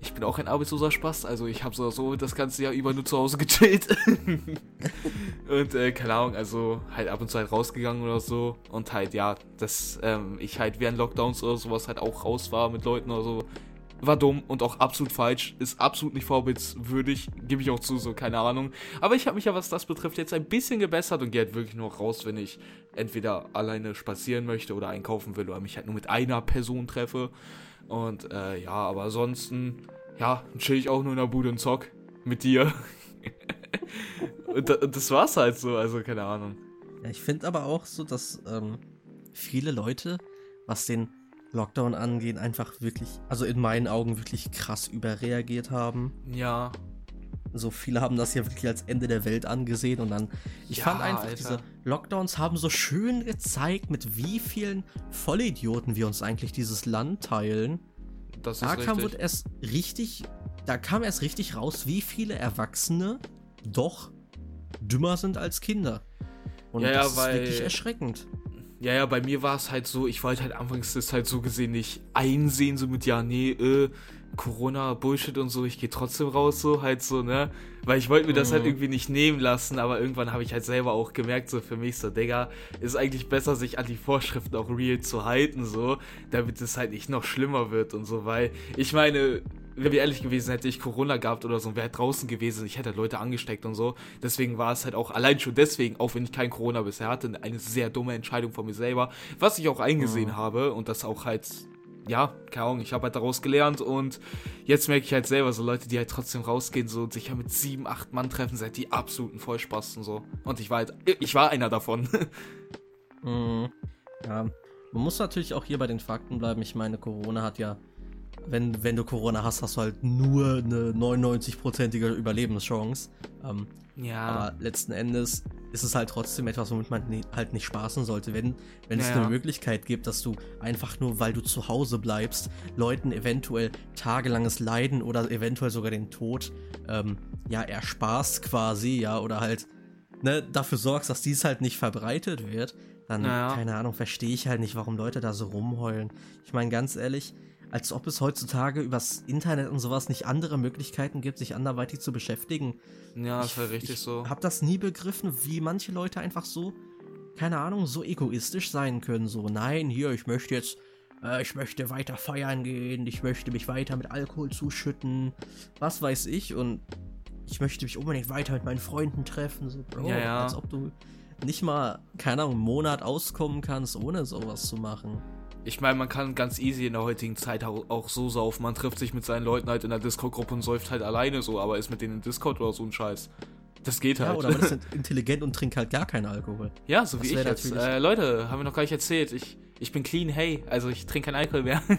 ich 0.02 0.14
bin 0.14 0.24
auch 0.24 0.38
ein 0.38 0.48
arbeitsloser 0.48 0.90
Spaß, 0.90 1.26
also 1.26 1.46
ich 1.46 1.62
habe 1.62 1.74
so, 1.74 1.90
so 1.90 2.16
das 2.16 2.34
ganze 2.34 2.62
Jahr 2.62 2.72
über 2.72 2.92
nur 2.94 3.04
zu 3.04 3.18
Hause 3.18 3.36
gechillt. 3.36 3.88
und 5.48 5.74
äh, 5.74 5.92
keine 5.92 6.14
Ahnung, 6.14 6.36
also 6.36 6.80
halt 6.96 7.08
ab 7.08 7.20
und 7.20 7.30
zu 7.30 7.38
halt 7.38 7.52
rausgegangen 7.52 8.02
oder 8.02 8.20
so. 8.20 8.56
Und 8.70 8.92
halt, 8.92 9.12
ja, 9.12 9.36
dass 9.58 9.98
ähm, 10.02 10.38
ich 10.40 10.58
halt 10.58 10.80
während 10.80 10.96
Lockdowns 10.96 11.42
oder 11.42 11.56
sowas 11.58 11.86
halt 11.86 11.98
auch 11.98 12.24
raus 12.24 12.50
war 12.50 12.70
mit 12.70 12.84
Leuten 12.84 13.10
oder 13.10 13.22
so. 13.22 13.44
War 14.02 14.16
dumm 14.16 14.42
und 14.48 14.62
auch 14.62 14.80
absolut 14.80 15.12
falsch. 15.12 15.54
Ist 15.58 15.80
absolut 15.80 16.14
nicht 16.14 16.24
vorbildswürdig. 16.24 17.28
Gebe 17.46 17.62
ich 17.62 17.70
auch 17.70 17.80
zu, 17.80 17.98
so 17.98 18.14
keine 18.14 18.38
Ahnung. 18.38 18.72
Aber 19.00 19.14
ich 19.14 19.26
habe 19.26 19.34
mich 19.34 19.44
ja, 19.44 19.54
was 19.54 19.68
das 19.68 19.86
betrifft, 19.86 20.18
jetzt 20.18 20.32
ein 20.32 20.44
bisschen 20.44 20.80
gebessert 20.80 21.22
und 21.22 21.30
gehe 21.30 21.42
halt 21.44 21.54
wirklich 21.54 21.74
nur 21.74 21.92
raus, 21.92 22.24
wenn 22.24 22.36
ich 22.36 22.58
entweder 22.96 23.46
alleine 23.52 23.94
spazieren 23.94 24.46
möchte 24.46 24.74
oder 24.74 24.88
einkaufen 24.88 25.36
will 25.36 25.48
oder 25.48 25.60
mich 25.60 25.76
halt 25.76 25.86
nur 25.86 25.94
mit 25.94 26.08
einer 26.08 26.40
Person 26.40 26.86
treffe. 26.86 27.30
Und 27.88 28.32
äh, 28.32 28.58
ja, 28.58 28.70
aber 28.70 29.04
ansonsten, 29.04 29.82
ja, 30.18 30.44
chill 30.58 30.76
ich 30.76 30.88
auch 30.88 31.02
nur 31.02 31.12
in 31.12 31.18
der 31.18 31.26
Bude 31.26 31.48
und 31.48 31.58
zock 31.58 31.90
mit 32.24 32.42
dir. 32.42 32.72
und, 34.46 34.68
das 34.68 35.10
war's 35.10 35.36
halt 35.36 35.58
so, 35.58 35.76
also 35.76 36.02
keine 36.02 36.22
Ahnung. 36.22 36.56
Ja, 37.02 37.10
ich 37.10 37.20
finde 37.20 37.46
aber 37.46 37.64
auch 37.64 37.84
so, 37.84 38.04
dass 38.04 38.40
ähm, 38.46 38.78
viele 39.32 39.70
Leute, 39.70 40.18
was 40.66 40.86
den 40.86 41.08
Lockdown 41.52 41.94
angeht, 41.94 42.38
einfach 42.38 42.80
wirklich, 42.80 43.08
also 43.28 43.44
in 43.44 43.58
meinen 43.58 43.88
Augen 43.88 44.16
wirklich 44.18 44.50
krass 44.50 44.86
überreagiert 44.86 45.70
haben. 45.70 46.12
Ja. 46.32 46.72
So 47.52 47.70
viele 47.70 48.00
haben 48.00 48.16
das 48.16 48.34
ja 48.34 48.46
wirklich 48.46 48.66
als 48.66 48.82
Ende 48.82 49.08
der 49.08 49.24
Welt 49.24 49.44
angesehen 49.44 50.00
und 50.00 50.10
dann, 50.10 50.28
ich 50.68 50.78
ja, 50.78 50.84
fand 50.84 51.00
einfach, 51.00 51.24
Alter. 51.24 51.34
diese 51.34 51.58
Lockdowns 51.84 52.38
haben 52.38 52.56
so 52.56 52.70
schön 52.70 53.24
gezeigt, 53.24 53.90
mit 53.90 54.16
wie 54.16 54.38
vielen 54.38 54.84
Vollidioten 55.10 55.96
wir 55.96 56.06
uns 56.06 56.22
eigentlich 56.22 56.52
dieses 56.52 56.86
Land 56.86 57.24
teilen. 57.24 57.80
Das 58.42 58.58
ist 58.58 58.62
da 58.62 58.70
richtig. 58.72 58.86
kam 58.86 59.00
erst 59.18 59.46
richtig, 59.62 60.22
da 60.66 60.78
kam 60.78 61.02
erst 61.02 61.22
richtig 61.22 61.56
raus, 61.56 61.86
wie 61.86 62.00
viele 62.00 62.34
Erwachsene 62.34 63.18
doch 63.66 64.12
dümmer 64.80 65.16
sind 65.16 65.36
als 65.36 65.60
Kinder. 65.60 66.02
Und 66.72 66.82
ja, 66.82 66.92
das 66.92 67.16
ja, 67.16 67.26
ist 67.26 67.34
wirklich 67.34 67.60
erschreckend. 67.60 68.28
Ja, 68.80 68.94
ja, 68.94 69.04
bei 69.04 69.20
mir 69.20 69.42
war 69.42 69.56
es 69.56 69.70
halt 69.70 69.86
so, 69.86 70.06
ich 70.06 70.24
wollte 70.24 70.42
halt 70.42 70.52
anfangs 70.52 70.94
das 70.94 71.12
halt 71.12 71.26
so 71.26 71.42
gesehen 71.42 71.72
nicht 71.72 72.00
einsehen, 72.14 72.78
so 72.78 72.86
mit, 72.86 73.04
ja, 73.04 73.22
nee, 73.22 73.50
äh, 73.50 73.90
Corona, 74.36 74.94
Bullshit 74.94 75.36
und 75.36 75.50
so, 75.50 75.66
ich 75.66 75.78
gehe 75.78 75.90
trotzdem 75.90 76.28
raus, 76.28 76.62
so 76.62 76.80
halt 76.80 77.02
so, 77.02 77.22
ne? 77.22 77.50
Weil 77.84 77.98
ich 77.98 78.08
wollte 78.08 78.26
mir 78.26 78.32
das 78.32 78.52
halt 78.52 78.62
mhm. 78.62 78.68
irgendwie 78.68 78.88
nicht 78.88 79.10
nehmen 79.10 79.38
lassen, 79.38 79.78
aber 79.78 80.00
irgendwann 80.00 80.32
habe 80.32 80.42
ich 80.42 80.54
halt 80.54 80.64
selber 80.64 80.92
auch 80.92 81.12
gemerkt, 81.12 81.50
so 81.50 81.60
für 81.60 81.76
mich, 81.76 81.98
so, 81.98 82.08
Digga, 82.08 82.48
ist 82.80 82.96
eigentlich 82.96 83.28
besser, 83.28 83.54
sich 83.54 83.78
an 83.78 83.84
die 83.84 83.96
Vorschriften 83.96 84.56
auch 84.56 84.70
real 84.70 85.00
zu 85.00 85.26
halten, 85.26 85.66
so, 85.66 85.98
damit 86.30 86.58
es 86.62 86.78
halt 86.78 86.92
nicht 86.92 87.10
noch 87.10 87.24
schlimmer 87.24 87.70
wird 87.70 87.92
und 87.92 88.06
so, 88.06 88.24
weil 88.24 88.50
ich 88.78 88.94
meine, 88.94 89.42
wenn 89.82 89.92
wir 89.92 90.00
ehrlich 90.00 90.22
gewesen, 90.22 90.50
hätte 90.50 90.68
ich 90.68 90.78
Corona 90.78 91.16
gehabt 91.16 91.44
oder 91.44 91.58
so 91.58 91.70
und 91.70 91.76
wäre 91.76 91.84
halt 91.84 91.96
draußen 91.96 92.28
gewesen, 92.28 92.66
ich 92.66 92.78
hätte 92.78 92.90
Leute 92.90 93.18
angesteckt 93.18 93.64
und 93.64 93.74
so. 93.74 93.94
Deswegen 94.22 94.58
war 94.58 94.72
es 94.72 94.84
halt 94.84 94.94
auch, 94.94 95.10
allein 95.10 95.40
schon 95.40 95.54
deswegen, 95.54 95.98
auch 95.98 96.14
wenn 96.14 96.24
ich 96.24 96.32
kein 96.32 96.50
Corona 96.50 96.82
bisher 96.82 97.08
hatte, 97.08 97.32
eine 97.40 97.58
sehr 97.58 97.88
dumme 97.88 98.14
Entscheidung 98.14 98.52
von 98.52 98.66
mir 98.66 98.74
selber, 98.74 99.10
was 99.38 99.58
ich 99.58 99.68
auch 99.68 99.80
eingesehen 99.80 100.30
mhm. 100.30 100.36
habe 100.36 100.72
und 100.74 100.88
das 100.88 101.04
auch 101.04 101.24
halt 101.24 101.46
ja, 102.08 102.34
keine 102.50 102.66
Ahnung, 102.66 102.80
ich 102.80 102.92
habe 102.92 103.04
halt 103.04 103.14
daraus 103.14 103.42
gelernt 103.42 103.80
und 103.80 104.20
jetzt 104.64 104.88
merke 104.88 105.04
ich 105.04 105.12
halt 105.12 105.26
selber, 105.26 105.52
so 105.52 105.62
Leute, 105.62 105.86
die 105.86 105.98
halt 105.98 106.10
trotzdem 106.10 106.40
rausgehen 106.40 106.88
so 106.88 107.02
und 107.02 107.12
sich 107.12 107.28
ja 107.28 107.34
mit 107.34 107.52
sieben, 107.52 107.86
acht 107.86 108.12
Mann 108.12 108.30
treffen, 108.30 108.56
seid 108.56 108.76
die 108.76 108.90
absoluten 108.90 109.38
Vollspaß 109.38 109.98
und 109.98 110.04
so. 110.04 110.22
Und 110.44 110.60
ich 110.60 110.70
war 110.70 110.78
halt, 110.78 110.94
ich 111.20 111.34
war 111.34 111.50
einer 111.50 111.68
davon. 111.68 112.08
mhm. 113.22 113.70
Ja, 114.24 114.46
man 114.92 115.02
muss 115.02 115.18
natürlich 115.18 115.54
auch 115.54 115.64
hier 115.64 115.78
bei 115.78 115.86
den 115.86 116.00
Fakten 116.00 116.38
bleiben. 116.38 116.62
Ich 116.62 116.74
meine, 116.74 116.98
Corona 116.98 117.42
hat 117.42 117.58
ja, 117.58 117.76
wenn, 118.46 118.82
wenn 118.82 118.96
du 118.96 119.04
Corona 119.04 119.42
hast, 119.44 119.62
hast 119.62 119.76
du 119.76 119.82
halt 119.82 120.02
nur 120.02 120.56
eine 120.56 120.92
99-prozentige 120.92 122.08
Überlebenschance. 122.08 123.10
Ähm, 123.44 123.66
ja. 123.96 124.28
Aber 124.28 124.56
letzten 124.58 124.92
Endes 124.92 125.44
ist 125.72 125.82
es 125.82 125.94
halt 125.94 126.08
trotzdem 126.08 126.48
etwas, 126.48 126.70
womit 126.70 126.90
man 126.90 127.04
halt 127.34 127.52
nicht 127.52 127.64
spaßen 127.64 128.04
sollte. 128.04 128.34
Wenn, 128.34 128.54
wenn 128.88 128.98
ja, 128.98 129.04
es 129.04 129.12
eine 129.12 129.28
Möglichkeit 129.28 129.86
gibt, 129.86 130.06
dass 130.06 130.22
du 130.22 130.34
einfach 130.58 130.98
nur, 131.00 131.20
weil 131.20 131.32
du 131.32 131.40
zu 131.40 131.68
Hause 131.68 131.98
bleibst, 131.98 132.50
Leuten 132.76 133.12
eventuell 133.12 133.70
tagelanges 133.94 134.58
Leiden 134.58 135.02
oder 135.02 135.30
eventuell 135.30 135.70
sogar 135.70 135.90
den 135.90 136.10
Tod, 136.10 136.52
ähm, 136.88 137.18
ja, 137.48 137.62
ersparst 137.62 138.42
quasi, 138.42 139.00
ja, 139.00 139.18
oder 139.18 139.40
halt, 139.40 139.68
ne, 140.22 140.42
dafür 140.42 140.78
sorgst, 140.78 141.10
dass 141.10 141.22
dies 141.22 141.44
halt 141.44 141.60
nicht 141.60 141.76
verbreitet 141.76 142.50
wird, 142.50 142.74
dann, 143.06 143.24
ja. 143.24 143.54
keine 143.54 143.76
Ahnung, 143.76 143.92
verstehe 143.92 144.32
ich 144.32 144.48
halt 144.48 144.60
nicht, 144.60 144.74
warum 144.74 144.96
Leute 144.96 145.20
da 145.20 145.32
so 145.32 145.46
rumheulen. 145.46 146.12
Ich 146.44 146.52
meine, 146.52 146.70
ganz 146.70 146.96
ehrlich, 146.96 147.34
als 147.70 147.92
ob 147.92 148.06
es 148.06 148.20
heutzutage 148.20 148.80
übers 148.80 149.22
Internet 149.26 149.68
und 149.68 149.78
sowas 149.78 150.08
nicht 150.08 150.26
andere 150.26 150.58
Möglichkeiten 150.58 151.20
gibt, 151.20 151.38
sich 151.38 151.54
anderweitig 151.54 152.00
zu 152.00 152.12
beschäftigen. 152.12 152.80
Ja, 153.14 153.42
ist 153.42 153.56
halt 153.56 153.70
richtig 153.70 153.90
ich 153.90 154.00
so. 154.00 154.28
Hab 154.28 154.40
das 154.40 154.62
nie 154.62 154.78
begriffen, 154.78 155.32
wie 155.44 155.60
manche 155.60 155.92
Leute 155.92 156.20
einfach 156.20 156.44
so, 156.44 156.72
keine 157.36 157.58
Ahnung, 157.58 157.86
so 157.86 158.02
egoistisch 158.02 158.70
sein 158.70 159.00
können. 159.00 159.28
So, 159.28 159.48
nein, 159.48 159.88
hier, 159.88 160.10
ich 160.10 160.26
möchte 160.26 160.54
jetzt, 160.54 160.78
äh, 161.22 161.42
ich 161.42 161.54
möchte 161.54 161.90
weiter 161.90 162.16
feiern 162.16 162.64
gehen, 162.64 163.06
ich 163.06 163.22
möchte 163.22 163.50
mich 163.52 163.68
weiter 163.68 163.96
mit 163.96 164.10
Alkohol 164.10 164.50
zuschütten, 164.50 165.32
was 165.78 166.02
weiß 166.02 166.26
ich, 166.26 166.54
und 166.54 166.80
ich 167.46 167.60
möchte 167.60 167.84
mich 167.84 167.96
unbedingt 167.96 168.28
weiter 168.28 168.52
mit 168.52 168.64
meinen 168.64 168.78
Freunden 168.78 169.24
treffen. 169.24 169.70
So, 169.70 169.84
Bro, 169.88 170.08
ja, 170.08 170.18
ja. 170.18 170.42
als 170.44 170.54
ob 170.54 170.68
du 170.68 170.90
nicht 171.44 171.62
mal, 171.62 172.00
keine 172.18 172.42
Ahnung, 172.42 172.54
einen 172.54 172.62
Monat 172.62 173.02
auskommen 173.02 173.60
kannst, 173.60 173.96
ohne 173.96 174.26
sowas 174.26 174.68
zu 174.68 174.76
machen. 174.76 175.22
Ich 175.64 175.80
meine, 175.80 175.96
man 175.98 176.08
kann 176.08 176.34
ganz 176.34 176.58
easy 176.58 176.86
in 176.86 176.94
der 176.94 177.02
heutigen 177.02 177.36
Zeit 177.36 177.64
auch 177.64 178.08
so 178.08 178.28
saufen. 178.28 178.62
Man 178.62 178.74
trifft 178.74 178.98
sich 178.98 179.12
mit 179.12 179.24
seinen 179.24 179.44
Leuten 179.44 179.68
halt 179.68 179.84
in 179.84 179.90
der 179.90 179.98
Discord-Gruppe 179.98 180.54
und 180.54 180.62
säuft 180.62 180.90
halt 180.90 181.02
alleine 181.02 181.42
so, 181.42 181.60
aber 181.60 181.78
ist 181.78 181.90
mit 181.90 182.00
denen 182.00 182.14
in 182.14 182.20
Discord 182.22 182.60
oder 182.60 182.72
so 182.72 182.82
ein 182.82 182.92
Scheiß. 182.92 183.30
Das 183.82 184.00
geht 184.00 184.20
halt. 184.20 184.30
Ja, 184.30 184.36
oder 184.36 184.50
man 184.50 184.60
ist 184.60 184.78
intelligent 184.94 185.42
und 185.42 185.54
trinkt 185.54 185.76
halt 185.76 185.90
gar 185.90 186.06
keinen 186.06 186.26
Alkohol. 186.26 186.70
Ja, 186.86 187.04
so 187.04 187.18
das 187.18 187.26
wie 187.26 187.34
ich 187.34 187.44
jetzt. 187.44 187.72
Äh, 187.72 187.98
Leute, 187.98 188.50
haben 188.50 188.60
wir 188.60 188.64
noch 188.64 188.74
gar 188.74 188.82
nicht 188.82 188.92
erzählt. 188.92 189.32
Ich, 189.32 189.58
ich 189.78 189.92
bin 189.92 190.02
clean, 190.02 190.28
hey. 190.28 190.64
Also 190.68 190.88
ich 190.88 191.06
trinke 191.06 191.26
keinen 191.26 191.40
Alkohol 191.40 191.62
mehr. 191.62 191.82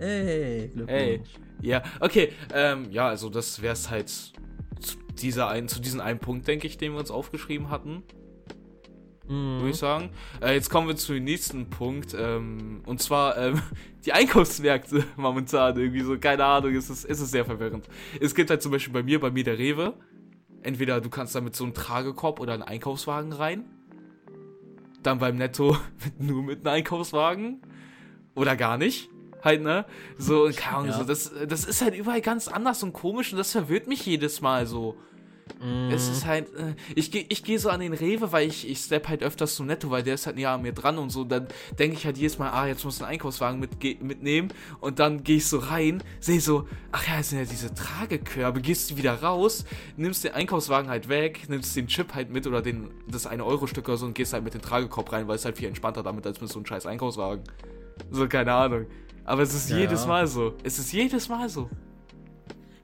Hey, 0.00 0.68
Glückwunsch. 0.68 0.90
Hey. 0.90 1.22
Ja, 1.60 1.82
okay. 1.98 2.32
Ähm, 2.54 2.86
ja, 2.92 3.08
also 3.08 3.30
das 3.30 3.62
wäre 3.62 3.72
es 3.72 3.90
halt 3.90 4.08
zu, 4.08 4.32
dieser 5.20 5.48
ein, 5.48 5.66
zu 5.66 5.80
diesem 5.80 6.00
einen 6.00 6.20
Punkt, 6.20 6.46
denke 6.46 6.68
ich, 6.68 6.78
den 6.78 6.92
wir 6.92 7.00
uns 7.00 7.10
aufgeschrieben 7.10 7.68
hatten 7.68 8.04
mhm. 9.28 9.58
würde 9.58 9.70
ich 9.70 9.76
sagen. 9.76 10.10
Äh, 10.40 10.54
jetzt 10.54 10.70
kommen 10.70 10.88
wir 10.88 10.96
zu 10.96 11.12
dem 11.14 11.24
nächsten 11.24 11.70
Punkt. 11.70 12.14
Ähm, 12.18 12.82
und 12.86 13.00
zwar 13.00 13.36
ähm, 13.36 13.60
die 14.04 14.12
Einkaufsmärkte 14.12 15.04
momentan 15.16 15.76
irgendwie 15.76 16.00
so, 16.00 16.18
keine 16.18 16.44
Ahnung, 16.44 16.74
ist 16.74 16.90
es, 16.90 17.04
ist 17.04 17.20
es 17.20 17.30
sehr 17.30 17.44
verwirrend. 17.44 17.88
Es 18.20 18.34
gibt 18.34 18.50
halt 18.50 18.62
zum 18.62 18.72
Beispiel 18.72 18.92
bei 18.92 19.02
mir, 19.02 19.20
bei 19.20 19.30
mir 19.30 19.44
der 19.44 19.58
Rewe. 19.58 19.94
Entweder 20.62 21.00
du 21.00 21.08
kannst 21.08 21.34
da 21.34 21.40
mit 21.40 21.54
so 21.54 21.64
einem 21.64 21.74
Tragekorb 21.74 22.40
oder 22.40 22.54
einen 22.54 22.62
Einkaufswagen 22.62 23.32
rein. 23.32 23.64
Dann 25.02 25.18
beim 25.18 25.36
Netto 25.36 25.76
mit, 26.04 26.20
nur 26.20 26.42
mit 26.42 26.66
einem 26.66 26.76
Einkaufswagen. 26.76 27.62
Oder 28.34 28.56
gar 28.56 28.78
nicht. 28.78 29.10
Halt, 29.42 29.62
ne? 29.62 29.84
So, 30.16 30.50
keine 30.54 30.76
Ahnung, 30.76 30.90
ja. 30.90 30.98
so, 30.98 31.04
das, 31.04 31.32
das 31.46 31.64
ist 31.64 31.80
halt 31.80 31.94
überall 31.94 32.20
ganz 32.20 32.48
anders 32.48 32.82
und 32.82 32.92
komisch 32.92 33.32
und 33.32 33.38
das 33.38 33.52
verwirrt 33.52 33.86
mich 33.86 34.04
jedes 34.04 34.40
Mal 34.40 34.66
so. 34.66 34.96
Mm. 35.60 35.90
Es 35.90 36.08
ist 36.08 36.26
halt, 36.26 36.52
äh, 36.54 36.74
ich 36.94 37.10
gehe 37.10 37.24
ich 37.28 37.42
geh 37.42 37.56
so 37.56 37.70
an 37.70 37.80
den 37.80 37.92
Rewe, 37.92 38.32
weil 38.32 38.48
ich, 38.48 38.68
ich 38.68 38.78
step 38.78 39.08
halt 39.08 39.22
öfters 39.22 39.54
zum 39.54 39.66
Netto, 39.66 39.90
weil 39.90 40.02
der 40.02 40.14
ist 40.14 40.26
halt 40.26 40.36
näher 40.36 40.50
an 40.50 40.62
mir 40.62 40.72
dran 40.72 40.98
und 40.98 41.10
so. 41.10 41.24
Dann 41.24 41.48
denke 41.78 41.96
ich 41.96 42.04
halt 42.04 42.16
jedes 42.18 42.38
Mal, 42.38 42.50
ah, 42.50 42.66
jetzt 42.66 42.84
muss 42.84 42.96
ich 42.96 43.02
einen 43.02 43.12
Einkaufswagen 43.12 43.60
mit, 43.60 43.82
mitnehmen. 44.02 44.52
Und 44.80 44.98
dann 44.98 45.24
gehe 45.24 45.36
ich 45.36 45.46
so 45.46 45.58
rein, 45.58 46.02
sehe 46.20 46.40
so, 46.40 46.68
ach 46.92 47.06
ja, 47.06 47.18
es 47.20 47.30
sind 47.30 47.38
ja 47.38 47.44
diese 47.44 47.74
Tragekörbe. 47.74 48.60
Gehst 48.60 48.90
du 48.90 48.96
wieder 48.96 49.22
raus, 49.22 49.64
nimmst 49.96 50.24
den 50.24 50.32
Einkaufswagen 50.32 50.90
halt 50.90 51.08
weg, 51.08 51.48
nimmst 51.48 51.76
den 51.76 51.86
Chip 51.88 52.14
halt 52.14 52.30
mit 52.30 52.46
oder 52.46 52.62
den, 52.62 52.90
das 53.08 53.26
eine 53.26 53.44
Euro-Stück 53.44 53.88
oder 53.88 53.96
so 53.96 54.06
und 54.06 54.14
gehst 54.14 54.32
halt 54.32 54.44
mit 54.44 54.54
dem 54.54 54.62
Tragekorb 54.62 55.12
rein, 55.12 55.28
weil 55.28 55.36
es 55.36 55.44
halt 55.44 55.58
viel 55.58 55.68
entspannter 55.68 56.02
damit 56.02 56.26
als 56.26 56.40
mit 56.40 56.50
so 56.50 56.58
einem 56.58 56.66
scheiß 56.66 56.86
Einkaufswagen. 56.86 57.44
So, 58.10 58.28
keine 58.28 58.52
Ahnung. 58.52 58.86
Aber 59.24 59.42
es 59.42 59.54
ist 59.54 59.68
ja, 59.68 59.78
jedes 59.78 60.06
Mal 60.06 60.26
so. 60.26 60.54
Es 60.62 60.78
ist 60.78 60.92
jedes 60.92 61.28
Mal 61.28 61.48
so. 61.48 61.68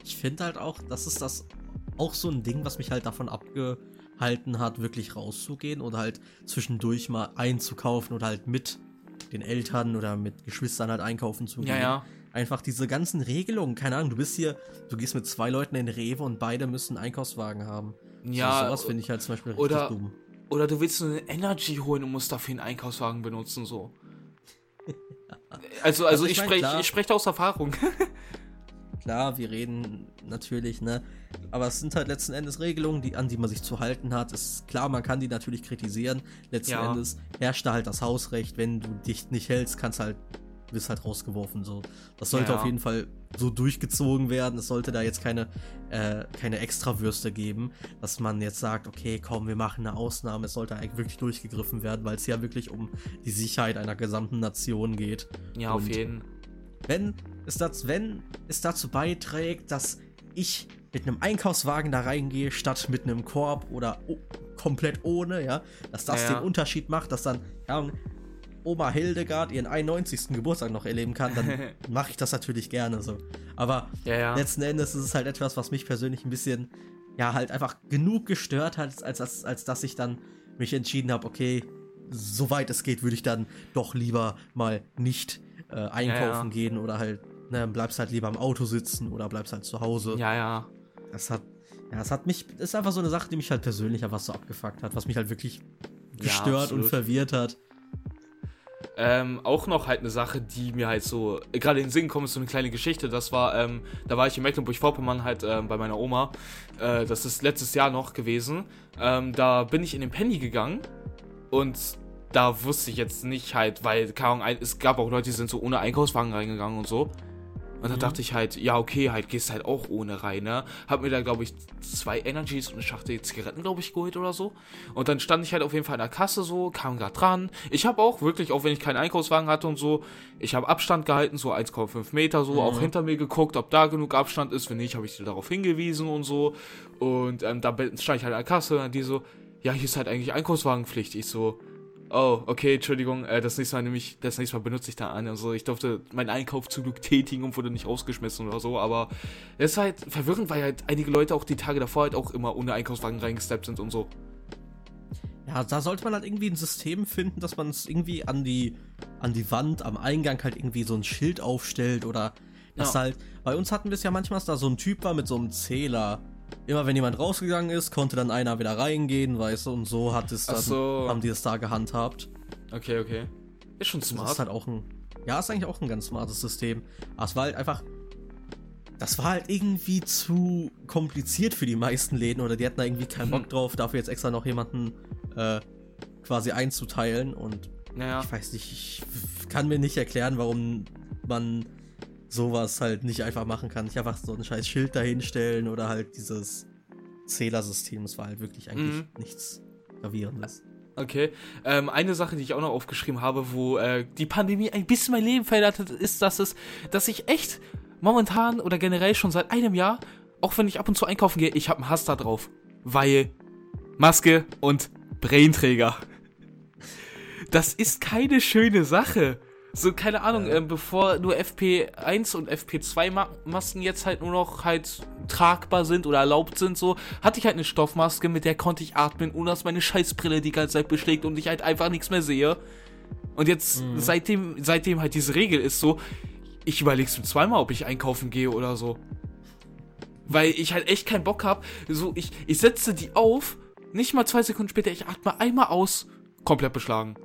Ich 0.04 0.16
finde 0.16 0.44
halt 0.44 0.58
auch, 0.58 0.78
das 0.88 1.06
ist 1.06 1.22
das 1.22 1.46
auch 1.96 2.14
so 2.14 2.30
ein 2.30 2.42
Ding, 2.42 2.64
was 2.64 2.78
mich 2.78 2.90
halt 2.90 3.06
davon 3.06 3.28
abgehalten 3.28 4.58
hat, 4.58 4.80
wirklich 4.80 5.16
rauszugehen 5.16 5.80
oder 5.80 5.98
halt 5.98 6.20
zwischendurch 6.46 7.08
mal 7.08 7.30
einzukaufen 7.36 8.14
oder 8.16 8.26
halt 8.26 8.46
mit 8.46 8.78
den 9.32 9.42
Eltern 9.42 9.96
oder 9.96 10.16
mit 10.16 10.44
Geschwistern 10.44 10.90
halt 10.90 11.00
einkaufen 11.00 11.46
zu 11.46 11.60
gehen. 11.60 11.68
Ja, 11.68 11.78
ja. 11.78 12.04
Einfach 12.32 12.62
diese 12.62 12.88
ganzen 12.88 13.20
Regelungen, 13.20 13.74
keine 13.76 13.96
Ahnung, 13.96 14.10
du 14.10 14.16
bist 14.16 14.34
hier, 14.34 14.56
du 14.88 14.96
gehst 14.96 15.14
mit 15.14 15.24
zwei 15.26 15.50
Leuten 15.50 15.76
in 15.76 15.88
Rewe 15.88 16.22
und 16.24 16.38
beide 16.40 16.66
müssen 16.66 16.96
einen 16.96 17.06
Einkaufswagen 17.06 17.66
haben. 17.66 17.94
Ja, 18.24 18.60
so, 18.60 18.66
sowas 18.66 18.84
finde 18.84 19.02
ich 19.02 19.10
halt 19.10 19.22
zum 19.22 19.34
Beispiel 19.34 19.52
oder- 19.54 19.82
richtig 19.90 19.98
dumm. 19.98 20.12
Oder 20.50 20.66
du 20.66 20.78
willst 20.78 21.02
eine 21.02 21.20
Energy 21.28 21.76
holen 21.76 22.04
und 22.04 22.12
musst 22.12 22.30
dafür 22.30 22.52
einen 22.52 22.60
Einkaufswagen 22.60 23.22
benutzen, 23.22 23.64
so. 23.66 23.90
Also, 25.82 26.06
also, 26.06 26.06
Also 26.06 26.24
ich 26.26 26.32
ich 26.32 26.38
mein, 26.38 26.46
spreche 26.46 26.80
ich 26.80 26.86
sprech 26.86 27.06
da 27.06 27.14
aus 27.14 27.26
Erfahrung. 27.26 27.72
Klar, 29.04 29.36
wir 29.36 29.50
reden 29.50 30.06
natürlich, 30.26 30.80
ne? 30.80 31.02
Aber 31.50 31.66
es 31.66 31.78
sind 31.80 31.94
halt 31.94 32.08
letzten 32.08 32.32
Endes 32.32 32.58
Regelungen, 32.58 33.02
die, 33.02 33.16
an 33.16 33.28
die 33.28 33.36
man 33.36 33.50
sich 33.50 33.62
zu 33.62 33.78
halten 33.80 34.14
hat. 34.14 34.32
Ist 34.32 34.66
klar, 34.66 34.88
man 34.88 35.02
kann 35.02 35.20
die 35.20 35.28
natürlich 35.28 35.62
kritisieren. 35.62 36.22
Letzten 36.50 36.72
Ja. 36.72 36.90
Endes 36.90 37.18
herrscht 37.38 37.66
da 37.66 37.74
halt 37.74 37.86
das 37.86 38.00
Hausrecht. 38.00 38.56
Wenn 38.56 38.80
du 38.80 38.88
dich 39.06 39.30
nicht 39.30 39.50
hältst, 39.50 39.76
kannst 39.76 40.00
halt, 40.00 40.16
wirst 40.72 40.88
halt 40.88 41.04
rausgeworfen. 41.04 41.64
So. 41.64 41.82
Das 42.16 42.30
sollte 42.30 42.52
Ja. 42.52 42.58
auf 42.58 42.64
jeden 42.64 42.78
Fall 42.78 43.06
so 43.36 43.50
durchgezogen 43.50 44.30
werden. 44.30 44.58
Es 44.58 44.68
sollte 44.68 44.90
da 44.90 45.02
jetzt 45.02 45.22
keine, 45.22 45.48
äh, 45.90 46.24
keine 46.40 46.60
Extrawürste 46.60 47.30
geben, 47.30 47.72
dass 48.00 48.20
man 48.20 48.40
jetzt 48.40 48.58
sagt, 48.60 48.86
okay, 48.88 49.20
komm, 49.20 49.46
wir 49.48 49.56
machen 49.56 49.86
eine 49.86 49.96
Ausnahme. 49.98 50.46
Es 50.46 50.54
sollte 50.54 50.76
eigentlich 50.76 50.96
wirklich 50.96 51.18
durchgegriffen 51.18 51.82
werden, 51.82 52.04
weil 52.06 52.16
es 52.16 52.26
ja 52.26 52.40
wirklich 52.40 52.70
um 52.70 52.88
die 53.26 53.30
Sicherheit 53.32 53.76
einer 53.76 53.96
gesamten 53.96 54.40
Nation 54.40 54.96
geht. 54.96 55.28
ja, 55.58 55.72
auf 55.72 55.82
Und 55.82 55.94
jeden. 55.94 56.22
wenn 56.86 57.14
es, 57.46 57.56
das, 57.56 57.86
wenn 57.86 58.22
es 58.48 58.60
dazu 58.60 58.88
beiträgt, 58.88 59.70
dass 59.70 59.98
ich 60.34 60.68
mit 60.92 61.06
einem 61.06 61.18
Einkaufswagen 61.20 61.90
da 61.92 62.00
reingehe, 62.00 62.50
statt 62.50 62.88
mit 62.88 63.04
einem 63.04 63.24
Korb 63.24 63.66
oder 63.70 63.98
o- 64.06 64.18
komplett 64.56 65.00
ohne, 65.04 65.44
ja, 65.44 65.62
dass 65.92 66.04
das 66.04 66.22
Ja, 66.28 66.34
den 66.34 66.44
Unterschied 66.46 66.88
macht, 66.88 67.12
dass 67.12 67.22
dann 67.22 67.40
ja, 67.68 67.86
Oma 68.62 68.90
Hildegard 68.90 69.52
ihren 69.52 69.66
91. 69.66 70.28
Geburtstag 70.28 70.70
noch 70.70 70.86
erleben 70.86 71.12
kann, 71.12 71.34
dann 71.34 71.58
mache 71.88 72.10
ich 72.10 72.16
das 72.16 72.32
natürlich 72.32 72.70
gerne 72.70 73.02
so. 73.02 73.18
Aber 73.56 73.90
Ja, 74.04 74.14
ja. 74.16 74.36
letzten 74.36 74.62
Endes 74.62 74.94
ist 74.94 75.04
es 75.04 75.14
halt 75.14 75.26
etwas, 75.26 75.56
was 75.56 75.70
mich 75.70 75.84
persönlich 75.84 76.24
ein 76.24 76.30
bisschen, 76.30 76.70
ja, 77.18 77.34
halt 77.34 77.50
einfach 77.50 77.76
genug 77.90 78.26
gestört 78.26 78.78
hat, 78.78 79.02
als, 79.02 79.20
als, 79.20 79.44
als 79.44 79.64
dass 79.64 79.82
ich 79.82 79.96
dann 79.96 80.18
mich 80.58 80.72
entschieden 80.72 81.10
habe, 81.12 81.26
okay, 81.26 81.64
soweit 82.10 82.70
es 82.70 82.84
geht, 82.84 83.02
würde 83.02 83.14
ich 83.14 83.22
dann 83.22 83.46
doch 83.74 83.94
lieber 83.94 84.36
mal 84.54 84.82
nicht 84.96 85.40
äh, 85.70 85.74
einkaufen 85.76 86.50
gehen 86.50 86.78
oder 86.78 86.98
halt, 86.98 87.20
ne, 87.50 87.66
bleibst 87.66 87.98
halt 87.98 88.10
lieber 88.10 88.28
im 88.28 88.36
Auto 88.36 88.64
sitzen 88.64 89.12
oder 89.12 89.28
bleibst 89.28 89.52
halt 89.52 89.64
zu 89.64 89.80
Hause. 89.80 90.14
Ja, 90.18 90.34
ja. 90.34 90.66
Das 91.12 91.30
hat, 91.30 91.42
ja, 91.90 91.98
das 91.98 92.10
hat 92.10 92.26
mich, 92.26 92.46
das 92.46 92.70
ist 92.70 92.74
einfach 92.74 92.92
so 92.92 93.00
eine 93.00 93.08
Sache, 93.08 93.28
die 93.30 93.36
mich 93.36 93.50
halt 93.50 93.62
persönlich 93.62 94.04
einfach 94.04 94.20
so 94.20 94.32
abgefuckt 94.32 94.82
hat, 94.82 94.94
was 94.94 95.06
mich 95.06 95.16
halt 95.16 95.30
wirklich 95.30 95.60
gestört 96.16 96.72
und 96.72 96.80
absolut. 96.80 96.86
verwirrt 96.86 97.32
hat. 97.32 97.56
Ähm, 98.96 99.40
auch 99.42 99.66
noch 99.66 99.88
halt 99.88 100.00
eine 100.00 100.10
Sache, 100.10 100.40
die 100.40 100.72
mir 100.72 100.86
halt 100.86 101.02
so, 101.02 101.40
äh, 101.52 101.58
gerade 101.58 101.80
in 101.80 101.86
den 101.86 101.90
Sinn 101.90 102.06
kommt, 102.06 102.26
ist 102.26 102.34
so 102.34 102.40
eine 102.40 102.46
kleine 102.46 102.70
Geschichte. 102.70 103.08
Das 103.08 103.32
war, 103.32 103.54
ähm, 103.56 103.82
da 104.06 104.16
war 104.16 104.28
ich 104.28 104.36
in 104.36 104.44
Mecklenburg-Vorpommern 104.44 105.24
halt 105.24 105.42
ähm, 105.42 105.66
bei 105.66 105.76
meiner 105.76 105.98
Oma. 105.98 106.30
Äh, 106.78 107.04
das 107.04 107.24
ist 107.24 107.42
letztes 107.42 107.74
Jahr 107.74 107.90
noch 107.90 108.12
gewesen. 108.12 108.64
Ähm, 109.00 109.32
da 109.32 109.64
bin 109.64 109.82
ich 109.82 109.94
in 109.94 110.00
den 110.00 110.10
Penny 110.10 110.38
gegangen 110.38 110.80
und 111.50 111.76
da 112.30 112.62
wusste 112.64 112.90
ich 112.90 112.96
jetzt 112.96 113.24
nicht 113.24 113.54
halt, 113.54 113.82
weil, 113.84 114.12
keine 114.12 114.44
Ahnung, 114.44 114.58
es 114.60 114.78
gab 114.78 114.98
auch 114.98 115.10
Leute, 115.10 115.30
die 115.30 115.36
sind 115.36 115.50
so 115.50 115.60
ohne 115.60 115.78
Einkaufswagen 115.78 116.32
reingegangen 116.32 116.78
und 116.78 116.86
so. 116.86 117.10
Und 117.84 117.90
dann 117.90 117.98
Mhm. 117.98 118.00
dachte 118.00 118.22
ich 118.22 118.32
halt, 118.32 118.56
ja, 118.56 118.78
okay, 118.78 119.10
halt 119.10 119.28
gehst 119.28 119.52
halt 119.52 119.66
auch 119.66 119.90
ohne 119.90 120.22
rein, 120.22 120.44
ne? 120.44 120.64
Hab 120.88 121.02
mir 121.02 121.10
da, 121.10 121.20
glaube 121.20 121.42
ich, 121.44 121.52
zwei 121.82 122.18
Energies 122.20 122.68
und 122.68 122.74
eine 122.76 122.82
Schachtel 122.82 123.20
Zigaretten, 123.20 123.60
glaube 123.60 123.82
ich, 123.82 123.92
geholt 123.92 124.16
oder 124.16 124.32
so. 124.32 124.52
Und 124.94 125.08
dann 125.08 125.20
stand 125.20 125.44
ich 125.44 125.52
halt 125.52 125.62
auf 125.62 125.74
jeden 125.74 125.84
Fall 125.84 125.96
an 125.96 125.98
der 125.98 126.08
Kasse 126.08 126.44
so, 126.44 126.70
kam 126.70 126.96
grad 126.96 127.20
dran. 127.20 127.50
Ich 127.70 127.84
habe 127.84 128.00
auch 128.00 128.22
wirklich, 128.22 128.52
auch 128.52 128.64
wenn 128.64 128.72
ich 128.72 128.80
keinen 128.80 128.96
Einkaufswagen 128.96 129.50
hatte 129.50 129.68
und 129.68 129.76
so, 129.78 130.02
ich 130.38 130.54
habe 130.54 130.66
Abstand 130.66 131.04
gehalten, 131.04 131.36
so 131.36 131.52
1,5 131.52 132.14
Meter, 132.14 132.46
so, 132.46 132.54
Mhm. 132.54 132.58
auch 132.60 132.80
hinter 132.80 133.02
mir 133.02 133.18
geguckt, 133.18 133.54
ob 133.58 133.68
da 133.68 133.84
genug 133.84 134.14
Abstand 134.14 134.54
ist. 134.54 134.70
Wenn 134.70 134.78
nicht, 134.78 134.94
habe 134.94 135.04
ich 135.04 135.18
dir 135.18 135.24
darauf 135.24 135.46
hingewiesen 135.50 136.08
und 136.08 136.22
so. 136.22 136.54
Und 136.98 137.42
ähm, 137.42 137.60
da 137.60 137.76
stand 137.98 138.16
ich 138.16 138.24
halt 138.24 138.32
an 138.32 138.38
der 138.38 138.44
Kasse 138.44 138.78
und 138.78 138.94
die 138.94 139.02
so, 139.02 139.24
ja, 139.60 139.72
hier 139.72 139.84
ist 139.84 139.98
halt 139.98 140.08
eigentlich 140.08 140.32
Einkaufswagenpflicht. 140.32 141.14
Ich 141.16 141.26
so, 141.26 141.58
oh, 142.14 142.42
okay, 142.46 142.76
Entschuldigung, 142.76 143.24
äh, 143.24 143.40
das 143.40 143.58
nächste 143.58 143.76
Mal 143.76 143.82
nämlich, 143.82 144.18
das 144.20 144.38
nächste 144.38 144.56
Mal 144.56 144.62
benutze 144.62 144.88
ich 144.88 144.96
da 144.96 145.10
an. 145.10 145.26
Also 145.26 145.52
ich 145.52 145.64
durfte 145.64 146.00
meinen 146.12 146.30
Einkauf 146.30 146.68
zum 146.68 146.84
Glück 146.84 147.02
tätigen 147.02 147.44
und 147.44 147.56
wurde 147.56 147.70
nicht 147.70 147.86
rausgeschmissen 147.86 148.46
oder 148.48 148.60
so, 148.60 148.78
aber 148.78 149.08
es 149.58 149.72
ist 149.72 149.76
halt 149.78 149.96
verwirrend, 150.08 150.48
weil 150.48 150.62
halt 150.62 150.84
einige 150.86 151.10
Leute 151.10 151.34
auch 151.34 151.44
die 151.44 151.56
Tage 151.56 151.80
davor 151.80 152.04
halt 152.04 152.14
auch 152.14 152.30
immer 152.30 152.56
ohne 152.56 152.72
Einkaufswagen 152.72 153.18
reingesteppt 153.18 153.66
sind 153.66 153.80
und 153.80 153.90
so. 153.90 154.06
Ja, 155.46 155.62
da 155.62 155.80
sollte 155.80 156.04
man 156.04 156.14
halt 156.14 156.24
irgendwie 156.24 156.48
ein 156.48 156.56
System 156.56 157.04
finden, 157.04 157.40
dass 157.40 157.56
man 157.56 157.68
es 157.68 157.86
irgendwie 157.86 158.26
an 158.26 158.44
die, 158.44 158.76
an 159.20 159.32
die 159.34 159.50
Wand 159.50 159.84
am 159.84 159.96
Eingang 159.96 160.42
halt 160.42 160.56
irgendwie 160.56 160.84
so 160.84 160.94
ein 160.94 161.04
Schild 161.04 161.40
aufstellt 161.40 162.04
oder 162.06 162.32
dass 162.76 162.94
Ja. 162.94 163.00
halt, 163.00 163.18
bei 163.44 163.54
uns 163.54 163.70
hatten 163.70 163.90
wir 163.90 163.94
es 163.94 164.02
ja 164.02 164.10
manchmal, 164.10 164.38
dass 164.38 164.46
da 164.46 164.56
so 164.56 164.66
ein 164.68 164.76
Typ 164.76 165.04
war 165.04 165.14
mit 165.14 165.28
so 165.28 165.36
einem 165.36 165.50
Zähler. 165.50 166.22
Immer 166.66 166.86
wenn 166.86 166.96
jemand 166.96 167.18
rausgegangen 167.18 167.70
ist, 167.70 167.90
konnte 167.90 168.16
dann 168.16 168.30
einer 168.30 168.58
wieder 168.58 168.78
reingehen, 168.78 169.38
weißt 169.38 169.66
du, 169.66 169.72
und 169.72 169.84
so 169.84 170.14
hat 170.14 170.32
es 170.32 170.46
dann, 170.46 170.60
so. 170.60 171.06
haben 171.08 171.20
die 171.20 171.28
es 171.28 171.42
da 171.42 171.56
gehandhabt. 171.58 172.28
Okay, 172.72 172.98
okay. 173.00 173.24
Ist 173.78 173.88
schon 173.88 174.00
Das 174.00 174.08
smart. 174.10 174.30
ist 174.30 174.38
halt 174.38 174.48
auch 174.48 174.66
ein, 174.66 174.82
ja, 175.26 175.38
ist 175.38 175.50
eigentlich 175.50 175.66
auch 175.66 175.80
ein 175.80 175.88
ganz 175.88 176.06
smartes 176.06 176.40
System. 176.40 176.82
Aber 177.16 177.26
es 177.26 177.36
war 177.36 177.44
halt 177.44 177.56
einfach, 177.56 177.82
das 178.98 179.18
war 179.18 179.26
halt 179.26 179.44
irgendwie 179.48 180.00
zu 180.00 180.70
kompliziert 180.86 181.52
für 181.54 181.66
die 181.66 181.76
meisten 181.76 182.16
Läden 182.16 182.40
oder 182.40 182.56
die 182.56 182.64
hatten 182.64 182.76
da 182.78 182.84
irgendwie 182.84 183.06
keinen 183.06 183.32
Hm. 183.32 183.42
Bock 183.42 183.48
drauf, 183.50 183.76
dafür 183.76 183.98
jetzt 183.98 184.08
extra 184.08 184.30
noch 184.30 184.46
jemanden 184.46 184.92
äh, 185.36 185.60
quasi 186.22 186.52
einzuteilen 186.52 187.34
und 187.34 187.68
naja. 187.94 188.22
ich 188.24 188.32
weiß 188.32 188.52
nicht, 188.54 188.72
ich 188.72 189.02
kann 189.50 189.68
mir 189.68 189.78
nicht 189.78 189.96
erklären, 189.96 190.38
warum 190.38 190.84
man 191.26 191.66
sowas 192.34 192.80
halt 192.80 193.04
nicht 193.04 193.22
einfach 193.22 193.44
machen 193.46 193.68
kann. 193.68 193.84
Nicht 193.86 193.98
einfach 193.98 194.16
so 194.16 194.34
ein 194.34 194.44
scheiß 194.44 194.66
Schild 194.68 194.94
dahinstellen 194.94 195.68
oder 195.68 195.88
halt 195.88 196.16
dieses 196.16 196.66
Zählersystem. 197.26 198.02
Das 198.02 198.18
war 198.18 198.26
halt 198.26 198.40
wirklich 198.40 198.70
eigentlich 198.70 198.96
Mhm. 199.02 199.08
nichts 199.18 199.62
Gravierendes. 200.00 200.62
Okay. 200.96 201.30
Ähm, 201.64 201.88
eine 201.88 202.14
Sache, 202.14 202.36
die 202.36 202.42
ich 202.42 202.54
auch 202.54 202.60
noch 202.60 202.68
aufgeschrieben 202.70 203.20
habe, 203.20 203.52
wo 203.52 203.78
äh, 203.78 204.06
die 204.18 204.26
Pandemie 204.26 204.70
ein 204.70 204.86
bisschen 204.86 205.12
mein 205.12 205.24
Leben 205.24 205.44
verändert 205.44 205.78
hat, 205.78 205.90
ist, 205.90 206.22
dass 206.22 206.38
es, 206.38 206.54
dass 206.90 207.08
ich 207.08 207.28
echt 207.28 207.60
momentan 208.00 208.60
oder 208.60 208.78
generell 208.78 209.14
schon 209.14 209.30
seit 209.30 209.50
einem 209.50 209.74
Jahr, 209.74 209.98
auch 210.40 210.56
wenn 210.58 210.68
ich 210.68 210.78
ab 210.78 210.88
und 210.88 210.94
zu 210.96 211.06
einkaufen 211.06 211.38
gehe, 211.38 211.50
ich 211.54 211.68
habe 211.68 211.80
einen 211.80 211.88
Hass 211.88 212.04
da 212.04 212.14
drauf. 212.16 212.50
Weil 212.84 213.30
Maske 213.96 214.44
und 214.60 214.90
Brainträger. 215.20 215.96
Das 217.50 217.72
ist 217.74 218.00
keine 218.00 218.40
schöne 218.40 218.84
Sache. 218.84 219.40
So, 219.76 219.92
keine 219.92 220.22
Ahnung, 220.22 220.46
ähm, 220.48 220.68
bevor 220.68 221.18
nur 221.18 221.34
FP1 221.34 222.36
und 222.36 222.48
FP2-Masken 222.48 223.82
jetzt 223.82 224.06
halt 224.06 224.20
nur 224.22 224.30
noch 224.30 224.64
halt 224.64 225.00
tragbar 225.26 225.84
sind 225.84 226.06
oder 226.06 226.18
erlaubt 226.18 226.58
sind, 226.58 226.78
so, 226.78 226.94
hatte 227.22 227.40
ich 227.40 227.44
halt 227.44 227.54
eine 227.56 227.64
Stoffmaske, 227.64 228.28
mit 228.28 228.44
der 228.44 228.54
konnte 228.54 228.84
ich 228.84 228.94
atmen, 228.94 229.32
ohne 229.32 229.50
dass 229.50 229.64
meine 229.64 229.80
Scheißbrille 229.80 230.40
die 230.40 230.52
ganze 230.52 230.74
Zeit 230.74 230.86
beschlägt 230.86 231.24
und 231.24 231.36
ich 231.38 231.48
halt 231.48 231.62
einfach 231.62 231.88
nichts 231.90 232.08
mehr 232.10 232.22
sehe. 232.22 232.56
Und 233.34 233.48
jetzt, 233.48 233.82
Mhm. 233.82 233.98
seitdem, 233.98 234.54
seitdem 234.62 235.00
halt 235.00 235.14
diese 235.14 235.34
Regel 235.34 235.58
ist 235.60 235.80
so, 235.80 235.98
ich 236.64 236.80
überleg's 236.80 237.18
mir 237.18 237.24
zweimal, 237.24 237.60
ob 237.60 237.72
ich 237.72 237.84
einkaufen 237.84 238.30
gehe 238.30 238.50
oder 238.50 238.76
so. 238.76 238.96
Weil 240.26 240.50
ich 240.50 240.72
halt 240.72 240.88
echt 240.88 241.06
keinen 241.06 241.24
Bock 241.24 241.42
hab. 241.42 241.64
So, 241.88 242.12
ich, 242.14 242.30
ich 242.46 242.58
setze 242.58 242.94
die 242.94 243.10
auf, 243.14 243.56
nicht 243.92 244.14
mal 244.14 244.24
zwei 244.24 244.42
Sekunden 244.42 244.70
später, 244.70 244.92
ich 244.92 245.06
atme 245.06 245.40
einmal 245.40 245.66
aus, 245.66 246.06
komplett 246.44 246.72
beschlagen. 246.72 247.16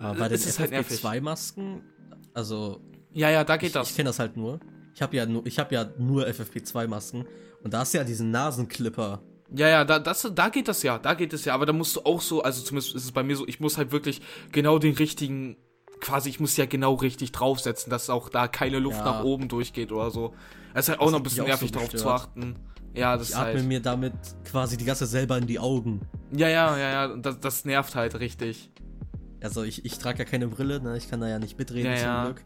Aber 0.00 0.18
bei 0.18 0.28
den 0.28 0.38
halt 0.40 0.70
nervig. 0.70 0.98
FFP2-Masken, 0.98 1.82
also 2.34 2.80
Ja, 3.12 3.30
ja, 3.30 3.44
da 3.44 3.56
geht 3.56 3.68
ich, 3.68 3.72
das. 3.72 3.90
ich 3.90 3.96
kenne 3.96 4.08
das 4.10 4.18
halt 4.18 4.36
nur. 4.36 4.60
Ich 4.94 5.02
habe 5.02 5.16
ja 5.16 5.26
nur, 5.26 5.44
ich 5.46 5.58
habe 5.58 5.74
ja 5.74 5.86
nur 5.98 6.26
FFP2-Masken 6.26 7.26
und 7.62 7.74
da 7.74 7.82
ist 7.82 7.94
ja 7.94 8.04
diesen 8.04 8.30
Nasenclipper. 8.30 9.20
Ja, 9.54 9.68
ja, 9.68 9.84
da, 9.84 9.98
das, 9.98 10.28
da 10.34 10.48
geht 10.48 10.66
das 10.68 10.82
ja, 10.82 10.98
da 10.98 11.14
geht 11.14 11.32
es 11.32 11.44
ja, 11.44 11.54
aber 11.54 11.66
da 11.66 11.72
musst 11.72 11.94
du 11.96 12.00
auch 12.00 12.20
so, 12.20 12.42
also 12.42 12.62
zumindest 12.62 12.96
ist 12.96 13.04
es 13.04 13.12
bei 13.12 13.22
mir 13.22 13.36
so, 13.36 13.46
ich 13.46 13.60
muss 13.60 13.78
halt 13.78 13.92
wirklich 13.92 14.20
genau 14.50 14.78
den 14.78 14.94
richtigen, 14.94 15.56
quasi, 16.00 16.30
ich 16.30 16.40
muss 16.40 16.56
ja 16.56 16.66
genau 16.66 16.94
richtig 16.94 17.30
draufsetzen, 17.32 17.90
dass 17.90 18.10
auch 18.10 18.28
da 18.28 18.48
keine 18.48 18.78
Luft 18.80 18.98
Ja. 18.98 19.04
nach 19.04 19.24
oben 19.24 19.48
durchgeht 19.48 19.92
oder 19.92 20.10
so. 20.10 20.34
Es 20.74 20.86
ist 20.86 20.88
halt 20.88 21.00
auch 21.00 21.04
Das 21.04 21.12
noch 21.12 21.18
hat 21.18 21.20
ein 21.20 21.22
bisschen 21.24 21.42
auch 21.44 21.48
nervig 21.48 21.70
so 21.72 21.78
drauf 21.78 21.88
zu 21.94 22.08
achten. 22.10 22.56
Ja, 22.94 23.16
das 23.16 23.28
Ich 23.28 23.34
ist 23.34 23.40
atme 23.40 23.54
halt. 23.60 23.64
mir 23.68 23.80
damit 23.80 24.14
quasi 24.44 24.76
die 24.76 24.84
ganze 24.84 25.06
selber 25.06 25.36
in 25.38 25.46
die 25.46 25.58
Augen. 25.58 26.00
Ja, 26.34 26.48
ja, 26.48 26.76
ja, 26.76 26.90
ja, 27.08 27.16
das, 27.16 27.38
das 27.40 27.64
nervt 27.66 27.94
halt 27.94 28.18
richtig. 28.18 28.70
Also 29.42 29.62
ich, 29.62 29.84
ich 29.84 29.98
trage 29.98 30.18
ja 30.20 30.24
keine 30.24 30.48
Brille, 30.48 30.80
ne? 30.80 30.96
Ich 30.96 31.08
kann 31.10 31.20
da 31.20 31.28
ja 31.28 31.38
nicht 31.38 31.58
mitreden 31.58 31.92
Ja, 31.92 31.96
zum 31.96 32.06
ja. 32.06 32.24
Glück. 32.24 32.44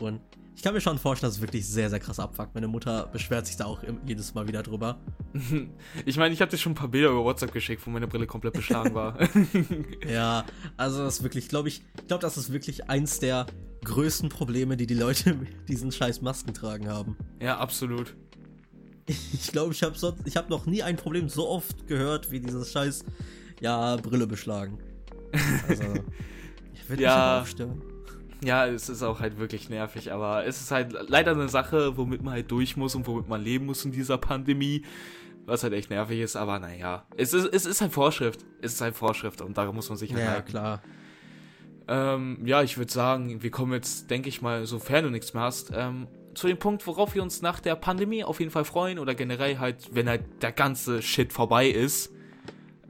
Und 0.00 0.20
ich 0.54 0.62
kann 0.62 0.74
mir 0.74 0.80
schon 0.80 0.98
vorstellen, 0.98 1.30
dass 1.30 1.36
es 1.36 1.42
wirklich 1.42 1.66
sehr, 1.66 1.88
sehr 1.88 1.98
krass 1.98 2.18
abfuckt. 2.20 2.54
Meine 2.54 2.68
Mutter 2.68 3.06
beschwert 3.06 3.46
sich 3.46 3.56
da 3.56 3.64
auch 3.64 3.82
jedes 4.06 4.34
Mal 4.34 4.46
wieder 4.48 4.62
drüber. 4.62 4.98
Ich 6.04 6.16
meine, 6.18 6.34
ich 6.34 6.40
habe 6.42 6.50
dir 6.50 6.58
schon 6.58 6.72
ein 6.72 6.76
paar 6.76 6.88
Bilder 6.88 7.08
über 7.10 7.24
WhatsApp 7.24 7.52
geschickt, 7.52 7.86
wo 7.86 7.90
meine 7.90 8.06
Brille 8.06 8.26
komplett 8.26 8.52
beschlagen 8.54 8.94
war. 8.94 9.18
Ja, 10.08 10.44
also 10.76 11.02
das 11.04 11.16
ist 11.18 11.22
wirklich, 11.22 11.48
glaube 11.48 11.68
ich, 11.68 11.82
ich 11.98 12.06
glaube, 12.06 12.20
das 12.20 12.36
ist 12.36 12.52
wirklich 12.52 12.88
eins 12.90 13.18
der 13.18 13.46
größten 13.84 14.28
Probleme, 14.28 14.76
die 14.76 14.86
die 14.86 14.94
Leute 14.94 15.34
mit 15.34 15.68
diesen 15.68 15.90
scheiß 15.90 16.20
Masken 16.20 16.52
tragen 16.54 16.88
haben. 16.88 17.16
ja, 17.40 17.58
absolut. 17.58 18.14
Ich 19.06 19.48
glaube, 19.50 19.72
ich 19.72 19.82
habe 19.82 19.96
habe 19.98 20.50
noch 20.50 20.66
nie 20.66 20.82
ein 20.82 20.96
Problem 20.96 21.28
so 21.28 21.48
oft 21.48 21.88
gehört 21.88 22.30
wie 22.30 22.40
dieses 22.40 22.70
scheiß, 22.72 23.04
ja, 23.60 23.96
Brille 23.96 24.26
beschlagen. 24.26 24.78
Also, 25.68 25.84
Ich 26.74 26.88
würde 26.88 27.02
Ja. 27.02 27.08
mich 27.08 27.16
aber 27.24 27.40
aufstören. 27.42 27.82
Ja, 28.44 28.66
es 28.66 28.88
ist 28.88 29.02
auch 29.04 29.20
halt 29.20 29.38
wirklich 29.38 29.68
nervig, 29.70 30.10
aber 30.12 30.44
es 30.44 30.60
ist 30.60 30.70
halt 30.72 30.94
leider 31.08 31.30
eine 31.30 31.48
Sache, 31.48 31.96
womit 31.96 32.22
man 32.22 32.34
halt 32.34 32.50
durch 32.50 32.76
muss 32.76 32.94
und 32.96 33.06
womit 33.06 33.28
man 33.28 33.40
leben 33.42 33.66
muss 33.66 33.84
in 33.84 33.92
dieser 33.92 34.18
Pandemie. 34.18 34.82
Was 35.46 35.62
halt 35.62 35.72
echt 35.74 35.90
nervig 35.90 36.20
ist, 36.20 36.34
aber 36.36 36.58
naja. 36.58 37.06
Es 37.16 37.32
ist, 37.34 37.46
es 37.52 37.66
ist 37.66 37.80
halt 37.80 37.92
Vorschrift. 37.92 38.44
Es 38.60 38.74
ist 38.74 38.80
halt 38.80 38.94
Vorschrift 38.96 39.40
und 39.42 39.56
daran 39.58 39.74
muss 39.74 39.88
man 39.88 39.98
sich 39.98 40.12
halt 40.12 40.22
Ja, 40.24 40.30
halten. 40.32 40.48
klar. 40.50 40.82
Ähm, 41.88 42.38
ja, 42.44 42.62
ich 42.62 42.78
würde 42.78 42.92
sagen, 42.92 43.42
wir 43.42 43.50
kommen 43.50 43.72
jetzt, 43.72 44.10
denke 44.10 44.28
ich 44.28 44.40
mal, 44.40 44.66
sofern 44.66 45.04
du 45.04 45.10
nichts 45.10 45.34
mehr 45.34 45.42
hast, 45.42 45.72
ähm, 45.74 46.06
zu 46.34 46.46
dem 46.46 46.58
Punkt, 46.58 46.86
worauf 46.86 47.14
wir 47.14 47.22
uns 47.22 47.42
nach 47.42 47.60
der 47.60 47.74
Pandemie 47.74 48.24
auf 48.24 48.38
jeden 48.40 48.50
Fall 48.52 48.64
freuen 48.64 48.98
oder 48.98 49.14
generell 49.14 49.58
halt, 49.58 49.90
wenn 49.94 50.08
halt 50.08 50.22
der 50.42 50.52
ganze 50.52 51.02
Shit 51.02 51.32
vorbei 51.32 51.68
ist. 51.68 52.12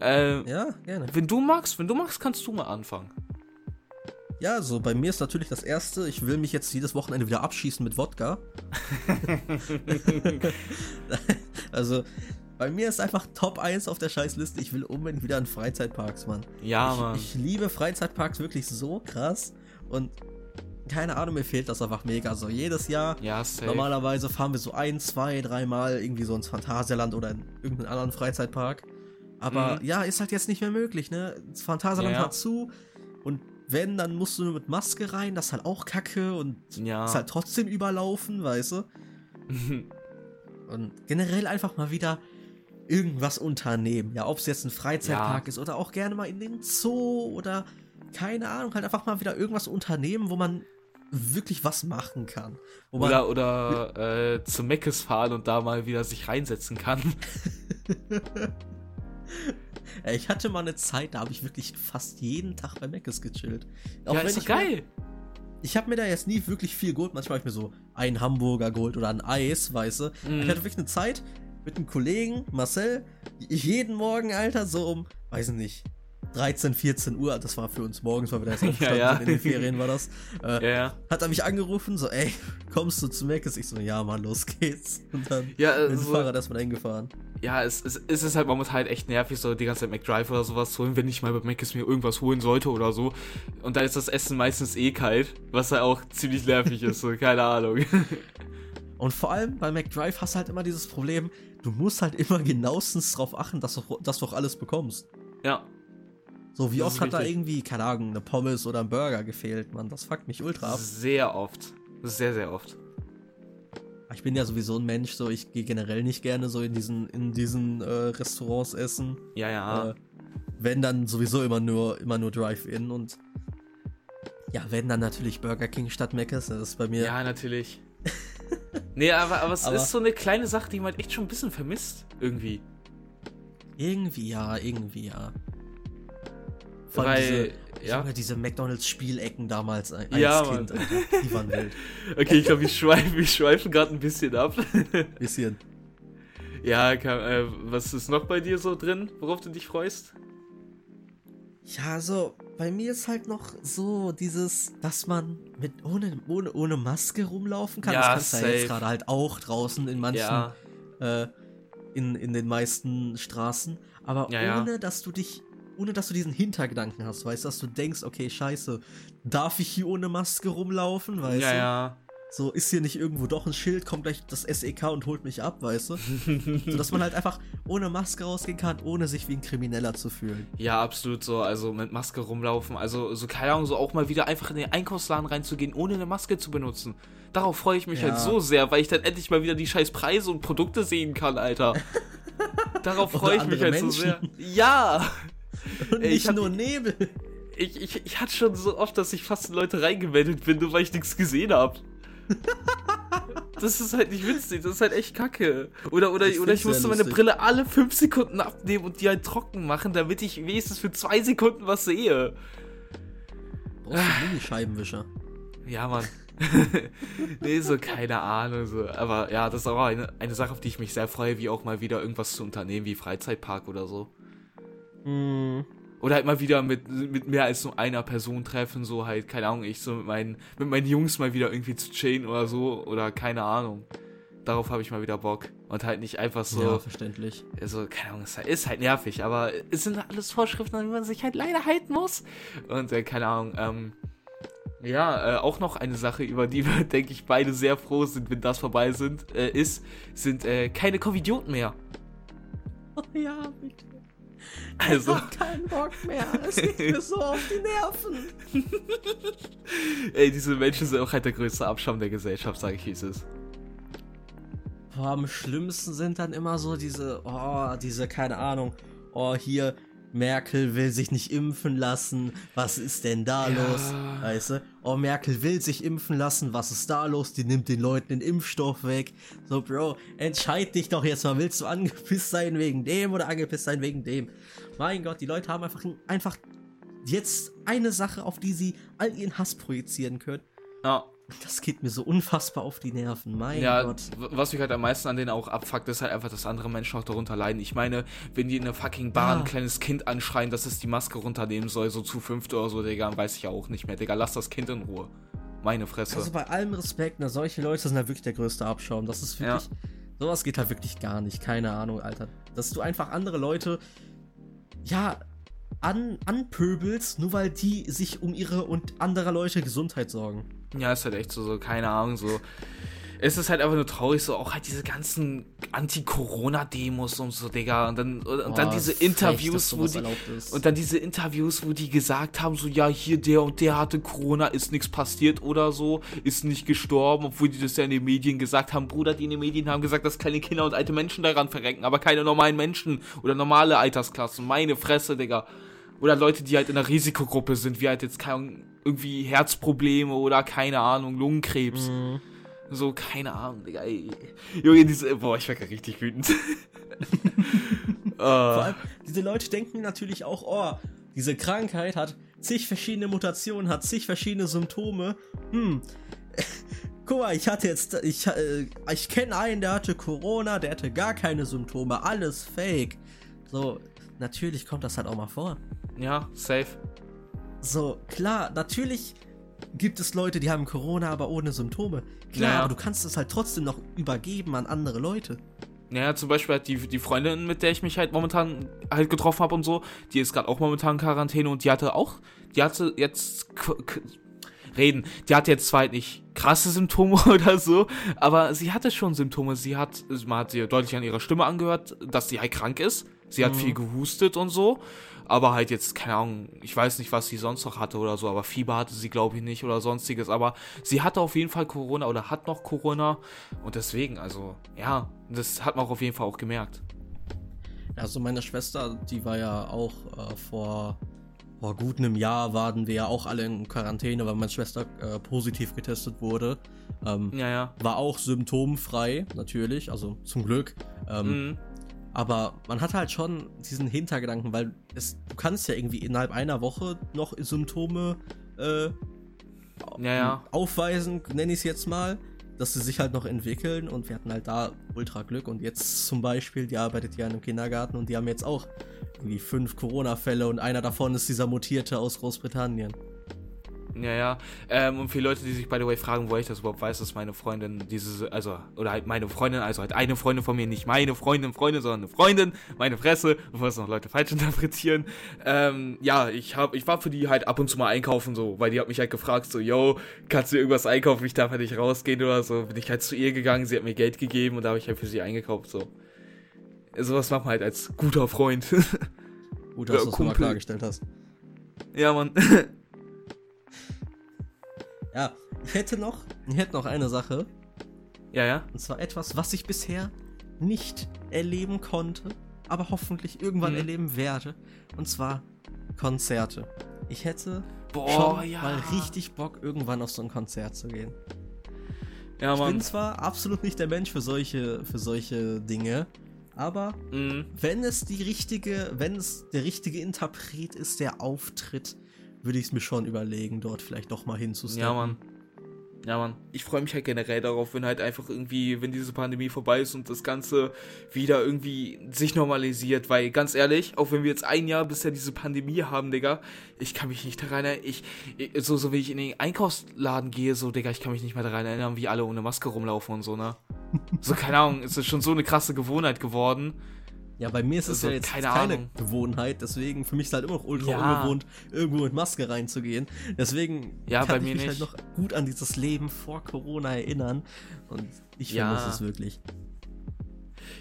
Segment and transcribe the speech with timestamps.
[0.03, 1.07] Äh, Ja, gerne.
[1.13, 3.11] Wenn du magst, wenn du magst, kannst du mal anfangen.
[4.41, 7.43] Ja, so bei mir ist natürlich das erste, ich will mich jetzt jedes Wochenende wieder
[7.45, 8.39] abschießen mit Wodka.
[11.71, 12.03] also,
[12.59, 14.61] bei mir ist einfach Top 1 auf der Scheißliste.
[14.61, 16.41] Ich will unbedingt wieder in Freizeitparks, Mann.
[16.61, 17.17] Ja, Mann.
[17.17, 19.53] Ich, ich liebe Freizeitparks wirklich so krass
[19.89, 20.11] und
[20.89, 22.35] keine Ahnung, mir fehlt das einfach mega.
[22.35, 23.67] So jedes Jahr, ja, safe.
[23.67, 28.13] normalerweise fahren wir so ein, zwei, dreimal irgendwie so ins Phantasialand oder in irgendeinen anderen
[28.13, 28.83] Freizeitpark.
[29.43, 29.87] Aber Mhm.
[29.87, 31.35] ja, ist halt jetzt nicht mehr möglich, ne?
[31.51, 32.71] Das Phantasialand Ja, war zu
[33.25, 36.57] und wenn, dann musst du nur mit Maske rein, das ist halt auch kacke und
[36.77, 37.05] Ja.
[37.07, 38.85] ist halt trotzdem überlaufen, weißt du?
[40.69, 42.19] Und generell einfach mal wieder
[42.89, 44.15] irgendwas unternehmen.
[44.15, 45.49] Ja, ob es jetzt ein Freizeitpark Ja.
[45.49, 47.67] ist oder auch gerne mal in den Zoo oder
[48.15, 50.63] keine Ahnung, halt einfach mal wieder irgendwas unternehmen, wo man
[51.11, 52.59] wirklich was machen kann.
[52.91, 57.03] Oder oder äh, zu Meckes fahren und da mal wieder sich reinsetzen kann.
[60.07, 63.67] Ich hatte mal eine Zeit, da habe ich wirklich fast jeden Tag bei Mc's gechillt.
[64.07, 64.83] Auch ja, wenn ist ich geil.
[65.61, 67.15] ich habe mir da jetzt nie wirklich viel geholt.
[67.15, 70.05] Manchmal habe ich mir so einen Hamburger geholt oder ein Eis, weißt du.
[70.27, 70.43] Mhm.
[70.43, 71.23] Ich hatte wirklich eine Zeit
[71.65, 73.05] mit einem Kollegen, Marcel,
[73.49, 75.85] jeden Morgen, Alter, so um, weiß ich nicht,
[76.35, 79.13] 13, 14 Uhr, das war für uns morgens, weil wir da jetzt aufgestanden ja.
[79.17, 80.09] sind, in den Ferien war das,
[80.43, 80.97] äh, Ja, ja.
[81.11, 82.33] hat er mich angerufen, so, ey,
[82.73, 83.57] kommst du zu Mc's?
[83.57, 85.03] Ich so, ja, Mann, los geht's.
[85.13, 87.09] Und dann Ja, mit dem also- Fahrrad erstmal hingefahren.
[87.43, 90.31] Ja, es, es, es ist halt momentan halt echt nervig, so die ganze Zeit McDrive
[90.31, 93.13] oder sowas zu holen, wenn ich mal bei Mc's mir irgendwas holen sollte oder so.
[93.63, 97.17] Und da ist das Essen meistens eh kalt, was halt auch ziemlich nervig ist, so,
[97.17, 97.79] keine Ahnung.
[98.99, 101.31] Und vor allem bei McDrive hast du halt immer dieses Problem,
[101.65, 105.09] du musst halt immer genauestens drauf achten, dass du, dass du auch alles bekommst.
[105.43, 105.65] ja.
[106.55, 109.73] So, wie Das oft hat da irgendwie, keine Ahnung, eine Pommes oder ein Burger gefehlt,
[109.73, 109.89] Mann.
[109.89, 110.79] Das fuckt mich ultra ab.
[110.79, 111.73] Sehr oft.
[112.03, 112.77] Sehr, sehr oft.
[114.15, 117.09] Ich bin ja sowieso ein Mensch, so ich gehe generell nicht gerne so in diesen,
[117.09, 119.17] in diesen äh, Restaurants essen.
[119.35, 119.91] Ja, ja.
[119.91, 119.95] Äh,
[120.59, 123.19] wenn dann sowieso immer nur, immer nur Drive-In und
[124.53, 127.05] ja, wenn dann natürlich Burger King statt Mc's, das ist bei mir.
[127.05, 127.81] Ja, natürlich.
[128.95, 131.29] nee, aber, aber es Aber- ist so eine kleine Sache, die man echt schon ein
[131.29, 132.05] bisschen vermisst.
[132.21, 132.61] Irgendwie.
[133.79, 135.33] Irgendwie ja, irgendwie ja.
[136.93, 137.99] Vor allem Weil, diese, ja.
[138.01, 140.79] Junge, diese McDonalds-Spielecken damals ein- als Ja, Kind, Mann.
[140.79, 141.73] Alter, die waren wild.
[142.19, 144.55] Okay, ich glaube, wir schweifen, wir schweifen gerade ein bisschen ab.
[145.19, 145.57] Bisschen.
[146.63, 150.13] ja, kann, äh, was ist noch bei dir so drin, worauf du dich freust?
[151.65, 156.77] Ja, so, bei mir ist halt noch so dieses, dass man mit ohne, ohne, ohne
[156.77, 157.95] Maske rumlaufen kann.
[157.95, 160.55] Ja, das kannst du ja jetzt gerade halt auch draußen in manchen, Ja,
[161.01, 161.29] äh,
[161.95, 163.79] in, in den meisten Straßen.
[164.05, 164.61] Aber ja.
[164.61, 165.43] ohne, dass du dich,
[165.79, 168.81] ohne dass du diesen Hintergedanken hast, weißt du, dass du denkst, okay, scheiße,
[169.25, 171.57] darf ich hier ohne Maske rumlaufen, weißt ja, du?
[171.57, 171.97] ja.
[172.35, 175.43] So, ist hier nicht irgendwo doch ein Schild, kommt gleich das SEK und holt mich
[175.43, 175.97] ab, weißt du?
[176.67, 180.09] so, dass man halt einfach ohne Maske rausgehen kann, ohne sich wie ein Krimineller zu
[180.09, 180.47] fühlen.
[180.57, 181.43] Ja, absolut so.
[181.43, 182.79] Also mit Maske rumlaufen.
[182.79, 186.07] Also, so keine Ahnung, so auch mal wieder einfach in den Einkaufsladen reinzugehen, ohne eine
[186.07, 186.95] Maske zu benutzen.
[187.35, 188.09] Darauf freue ich mich Ja.
[188.13, 191.13] halt so sehr, weil ich dann endlich mal wieder die scheiß Preise und Produkte sehen
[191.13, 191.75] kann, Alter.
[192.83, 194.19] Darauf freue ich mich halt so sehr.
[194.21, 194.55] Menschen.
[194.55, 195.07] Ja!
[195.93, 196.95] Und Ey, ich nicht hab- nur Nebel.
[197.57, 200.73] Ich, ich, ich hatte schon so oft, dass ich fast in Leute reingemeldet bin, nur
[200.73, 201.79] weil ich nichts gesehen habe.
[203.61, 205.71] Das ist halt nicht witzig, das ist halt echt kacke.
[205.93, 207.05] Oder, oder, Ich oder ich musste meine.
[207.05, 211.23] Brille alle 5 Sekunden abnehmen und die halt trocken machen, damit ich wenigstens für 2
[211.23, 212.35] Sekunden was sehe.
[213.85, 215.05] Brauchst du Minischeibenwischer.
[215.65, 216.05] Ja, Mann.
[217.41, 218.67] nee, so keine Ahnung.
[218.67, 218.89] So.
[218.89, 221.49] Aber ja, das ist auch eine, eine Sache, auf die ich mich sehr freue, wie
[221.49, 224.09] auch mal wieder irgendwas zu unternehmen, wie Freizeitpark oder so.
[225.05, 225.65] Hm.
[226.03, 229.47] Oder halt mal wieder mit, mit mehr als nur einer Person treffen, so halt, keine
[229.47, 232.85] Ahnung, ich so mit meinen, mit meinen Jungs mal wieder irgendwie zu chillen oder so,
[232.85, 233.85] oder keine Ahnung.
[234.45, 235.49] Darauf habe ich mal wieder Bock.
[235.69, 237.45] Und halt nicht einfach so, Ja, verständlich.
[237.61, 241.05] also, keine Ahnung, es ist halt nervig, aber es sind alles Vorschriften, an die man
[241.05, 242.25] sich halt leider halten muss.
[242.69, 243.93] Und äh, keine Ahnung, ähm,
[244.83, 248.29] ja, äh, auch noch eine Sache, über die wir, denke ich, beide sehr froh sind,
[248.29, 249.85] wenn das vorbei sind, äh, ist,
[250.15, 251.75] sind äh, keine Covidioten mehr.
[253.15, 253.87] Ja, bitte.
[254.79, 256.27] Also, Ich hab keinen Bock mehr.
[256.49, 258.65] Es geht mir so auf die Nerven.
[260.15, 263.03] ey, diese Menschen sind auch halt der größte Abschaum der Gesellschaft, sage ich, wie es
[263.03, 263.25] ist.
[264.97, 268.75] Boah, am schlimmsten sind dann immer so diese, oh, diese, keine Ahnung,
[269.13, 269.77] oh, hier,
[270.13, 272.33] Merkel will sich nicht impfen lassen.
[272.55, 273.55] Was ist denn da Ja.
[273.73, 273.81] los?
[274.23, 274.63] Weißt du?
[274.83, 276.53] Oh, Merkel will sich impfen lassen.
[276.53, 277.33] Was ist da los?
[277.33, 279.13] Die nimmt den Leuten den Impfstoff weg.
[279.49, 281.39] So, Bro, entscheid dich doch jetzt mal.
[281.39, 284.29] Willst du angepisst sein wegen dem oder angepisst sein wegen dem?
[284.79, 286.37] Mein Gott, die Leute haben einfach, einfach
[287.07, 290.43] jetzt eine Sache, auf die sie all ihren Hass projizieren können.
[290.85, 291.05] Ja.
[291.43, 293.39] Das geht mir so unfassbar auf die Nerven.
[293.39, 294.03] Mein Ja, Gott.
[294.19, 296.99] was mich halt am meisten an denen auch abfuckt, ist halt einfach, dass andere Menschen
[297.01, 297.61] auch darunter leiden.
[297.61, 298.05] Ich meine,
[298.35, 299.45] wenn die in der fucking Bahn ein Ja.
[299.51, 303.17] kleines Kind anschreien, dass es die Maske runternehmen soll, so zu fünft oder so, Digga,
[303.17, 303.97] weiß ich ja auch nicht mehr.
[303.97, 305.09] Digga, lass das Kind in Ruhe.
[305.63, 306.17] Meine Fresse.
[306.17, 309.07] Also bei allem Respekt, na, solche Leute sind halt wirklich der größte Abschaum.
[309.07, 309.69] Das ist wirklich.
[310.19, 311.41] Sowas geht halt wirklich gar nicht.
[311.41, 312.29] Keine Ahnung, Alter.
[312.55, 313.79] Dass du einfach andere Leute,
[314.85, 315.19] ja,
[315.81, 320.45] an, anpöbelst, nur weil die sich um ihre und anderer Leute Gesundheit sorgen.
[320.79, 322.41] Ja, ist halt echt so, so, keine Ahnung, so.
[323.25, 327.89] Es ist halt einfach nur traurig, so auch halt diese ganzen Anti-Corona-Demos und so, Digga.
[327.89, 330.05] Und dann, und, und dann Boah, diese frech, Interviews, dass wo die,
[330.51, 334.01] und dann diese Interviews, wo die gesagt haben, so, ja, hier der und der hatte
[334.01, 338.03] Corona, ist nichts passiert oder so, ist nicht gestorben, obwohl die das ja in den
[338.03, 338.89] Medien gesagt haben.
[338.89, 341.85] Bruder, die in den Medien haben gesagt, dass kleine Kinder und alte Menschen daran verrecken,
[341.85, 344.45] aber keine normalen Menschen oder normale Altersklassen.
[344.45, 345.47] Meine Fresse, Digga.
[346.03, 350.43] Oder Leute, die halt in einer Risikogruppe sind, wie halt jetzt kein, irgendwie Herzprobleme oder
[350.43, 351.89] keine Ahnung, Lungenkrebs.
[351.89, 352.21] Mhm.
[352.71, 353.83] So, keine Ahnung, Digga.
[353.83, 354.11] Ey.
[354.65, 355.15] Junge, diese.
[355.15, 356.27] Boah, ich werde richtig wütend.
[358.17, 358.75] Vor uh, allem,
[359.07, 360.77] diese Leute denken natürlich auch, oh,
[361.15, 365.15] diese Krankheit hat zig verschiedene Mutationen, hat zig verschiedene Symptome.
[365.53, 365.83] Hm.
[367.07, 370.91] Guck mal, ich hatte jetzt, ich, äh, ich kenne einen, der hatte Corona, der hatte
[370.91, 372.99] gar keine Symptome, alles fake.
[373.53, 373.79] So,
[374.19, 375.59] natürlich kommt das halt auch mal vor.
[376.03, 376.67] Ja, safe.
[377.61, 379.15] So, klar, natürlich
[379.79, 382.03] gibt es Leute, die haben Corona, aber ohne Symptome.
[382.33, 382.61] Klar, Ja.
[382.61, 385.37] aber du kannst es halt trotzdem noch übergeben an andere Leute.
[385.91, 389.41] Naja, zum Beispiel halt die, die Freundin, mit der ich mich halt momentan halt getroffen
[389.43, 392.15] habe und so, die ist gerade auch momentan in Quarantäne und die hatte auch,
[392.57, 393.47] die hatte jetzt
[394.77, 399.15] reden, die hatte jetzt zwar halt nicht krasse Symptome oder so, aber sie hatte schon
[399.15, 399.57] Symptome.
[399.57, 403.07] Sie hat, man hat ihr deutlich an ihrer Stimme angehört, dass sie halt krank ist.
[403.29, 403.59] Sie hat Mhm.
[403.59, 404.79] viel gehustet und so,
[405.27, 408.29] aber halt jetzt, keine Ahnung, ich weiß nicht, was sie sonst noch hatte oder so,
[408.29, 410.29] aber Fieber hatte sie, glaube ich, nicht oder sonstiges.
[410.29, 413.17] Aber sie hatte auf jeden Fall Corona oder hat noch Corona
[413.65, 416.83] und deswegen, also, ja, das hat man auch auf jeden Fall auch gemerkt.
[417.97, 420.99] Also meine Schwester, die war ja auch äh, vor,
[421.63, 425.21] vor gut einem Jahr, waren wir ja auch alle in Quarantäne, weil meine Schwester äh,
[425.21, 426.59] positiv getestet wurde.
[427.07, 427.75] Ähm, Ja, ja.
[427.81, 430.75] War auch symptomfrei, natürlich, also zum Glück.
[431.09, 431.59] Ähm, Mhm.
[432.15, 436.61] Aber man hat halt schon diesen Hintergedanken, weil es, du kannst ja irgendwie innerhalb einer
[436.61, 438.17] Woche noch Symptome
[438.59, 438.87] äh,
[439.99, 440.45] Ja, ja.
[440.51, 442.19] aufweisen, nenne ich es jetzt mal,
[442.59, 446.07] dass sie sich halt noch entwickeln und wir hatten halt da ultra Glück und jetzt
[446.07, 448.67] zum Beispiel, die arbeitet ja in einem Kindergarten und die haben jetzt auch
[449.17, 452.93] irgendwie fünf Corona-Fälle und einer davon ist dieser Mutierte aus Großbritannien.
[453.95, 454.39] Ja, ja.
[454.71, 456.99] Ähm, und für Leute, die sich, by the way, fragen, wo ich das überhaupt weiß,
[456.99, 460.67] dass meine Freundin diese, also, oder halt meine Freundin, also halt eine Freundin von mir,
[460.67, 465.05] nicht meine Freundin, Freundin, sondern eine Freundin, meine Fresse, bevor es noch Leute falsch interpretieren.
[465.45, 468.59] Ähm, ja, ich hab, ich war für die halt ab und zu mal einkaufen, so,
[468.59, 471.61] weil die hat mich halt gefragt, so, yo, kannst du irgendwas einkaufen, ich darf halt
[471.61, 472.65] nicht rausgehen oder so.
[472.67, 474.89] Bin ich halt zu ihr gegangen, sie hat mir Geld gegeben und da habe ich
[474.89, 475.89] halt für sie eingekauft, so.
[476.99, 478.67] Sowas macht man halt als guter Freund.
[479.77, 481.03] Gut, dass Ja, du das mal klargestellt hast.
[481.95, 482.31] ja, Mann.
[485.15, 485.33] Ja,
[485.65, 487.47] ich hätte noch, ich hätte noch eine Sache.
[488.33, 488.65] ja, ja.
[488.73, 490.11] Und zwar etwas, was ich bisher
[490.61, 492.31] nicht erleben konnte,
[492.69, 493.79] aber hoffentlich irgendwann Mhm.
[493.79, 494.55] erleben werde.
[494.97, 495.43] Und zwar
[495.99, 496.67] Konzerte.
[497.09, 498.09] Ich hätte Boah,
[498.41, 498.63] schon ja.
[498.63, 501.13] mal richtig Bock, irgendwann auf so ein Konzert zu gehen.
[502.41, 502.73] Ja, Ich Mann.
[502.73, 506.07] bin zwar absolut nicht der Mensch für solche, für solche Dinge,
[506.57, 507.45] aber Mhm.
[507.61, 511.97] wenn es die richtige, wenn es der richtige Interpret ist, der auftritt,
[512.43, 514.89] würde ich es mir schon überlegen, dort vielleicht doch mal hinzusteppen.
[514.89, 515.17] Ja, Mann.
[516.05, 516.35] Ja, Mann.
[516.51, 519.95] Ich freue mich halt generell darauf, wenn halt einfach irgendwie, wenn diese Pandemie vorbei ist
[519.95, 520.73] und das Ganze
[521.13, 525.31] wieder irgendwie sich normalisiert, weil ganz ehrlich, auch wenn wir jetzt ein Jahr bisher diese
[525.31, 526.41] Pandemie haben, Digga,
[526.81, 528.03] ich kann mich nicht daran erinnern, ich,
[528.37, 531.37] ich so, so wie ich in den Einkaufsladen gehe, so, Digga, ich kann mich nicht
[531.37, 533.57] mehr daran erinnern, wie alle ohne Maske rumlaufen und so, ne?
[534.21, 536.75] So, keine Ahnung, es ist schon so eine krasse Gewohnheit geworden.
[537.43, 538.91] Ja, bei mir ist es Also, ja jetzt keine keine.
[538.97, 540.99] Gewohnheit, deswegen für mich ist halt immer noch ultra Ja.
[541.23, 543.07] ungewohnt, irgendwo mit Maske reinzugehen.
[543.37, 544.69] Deswegen Ja, kann ich mich nicht.
[544.69, 547.43] halt noch gut an dieses Leben vor Corona erinnern.
[547.89, 548.05] Und
[548.39, 548.67] ich Ja.
[548.69, 549.41] vermisse es wirklich.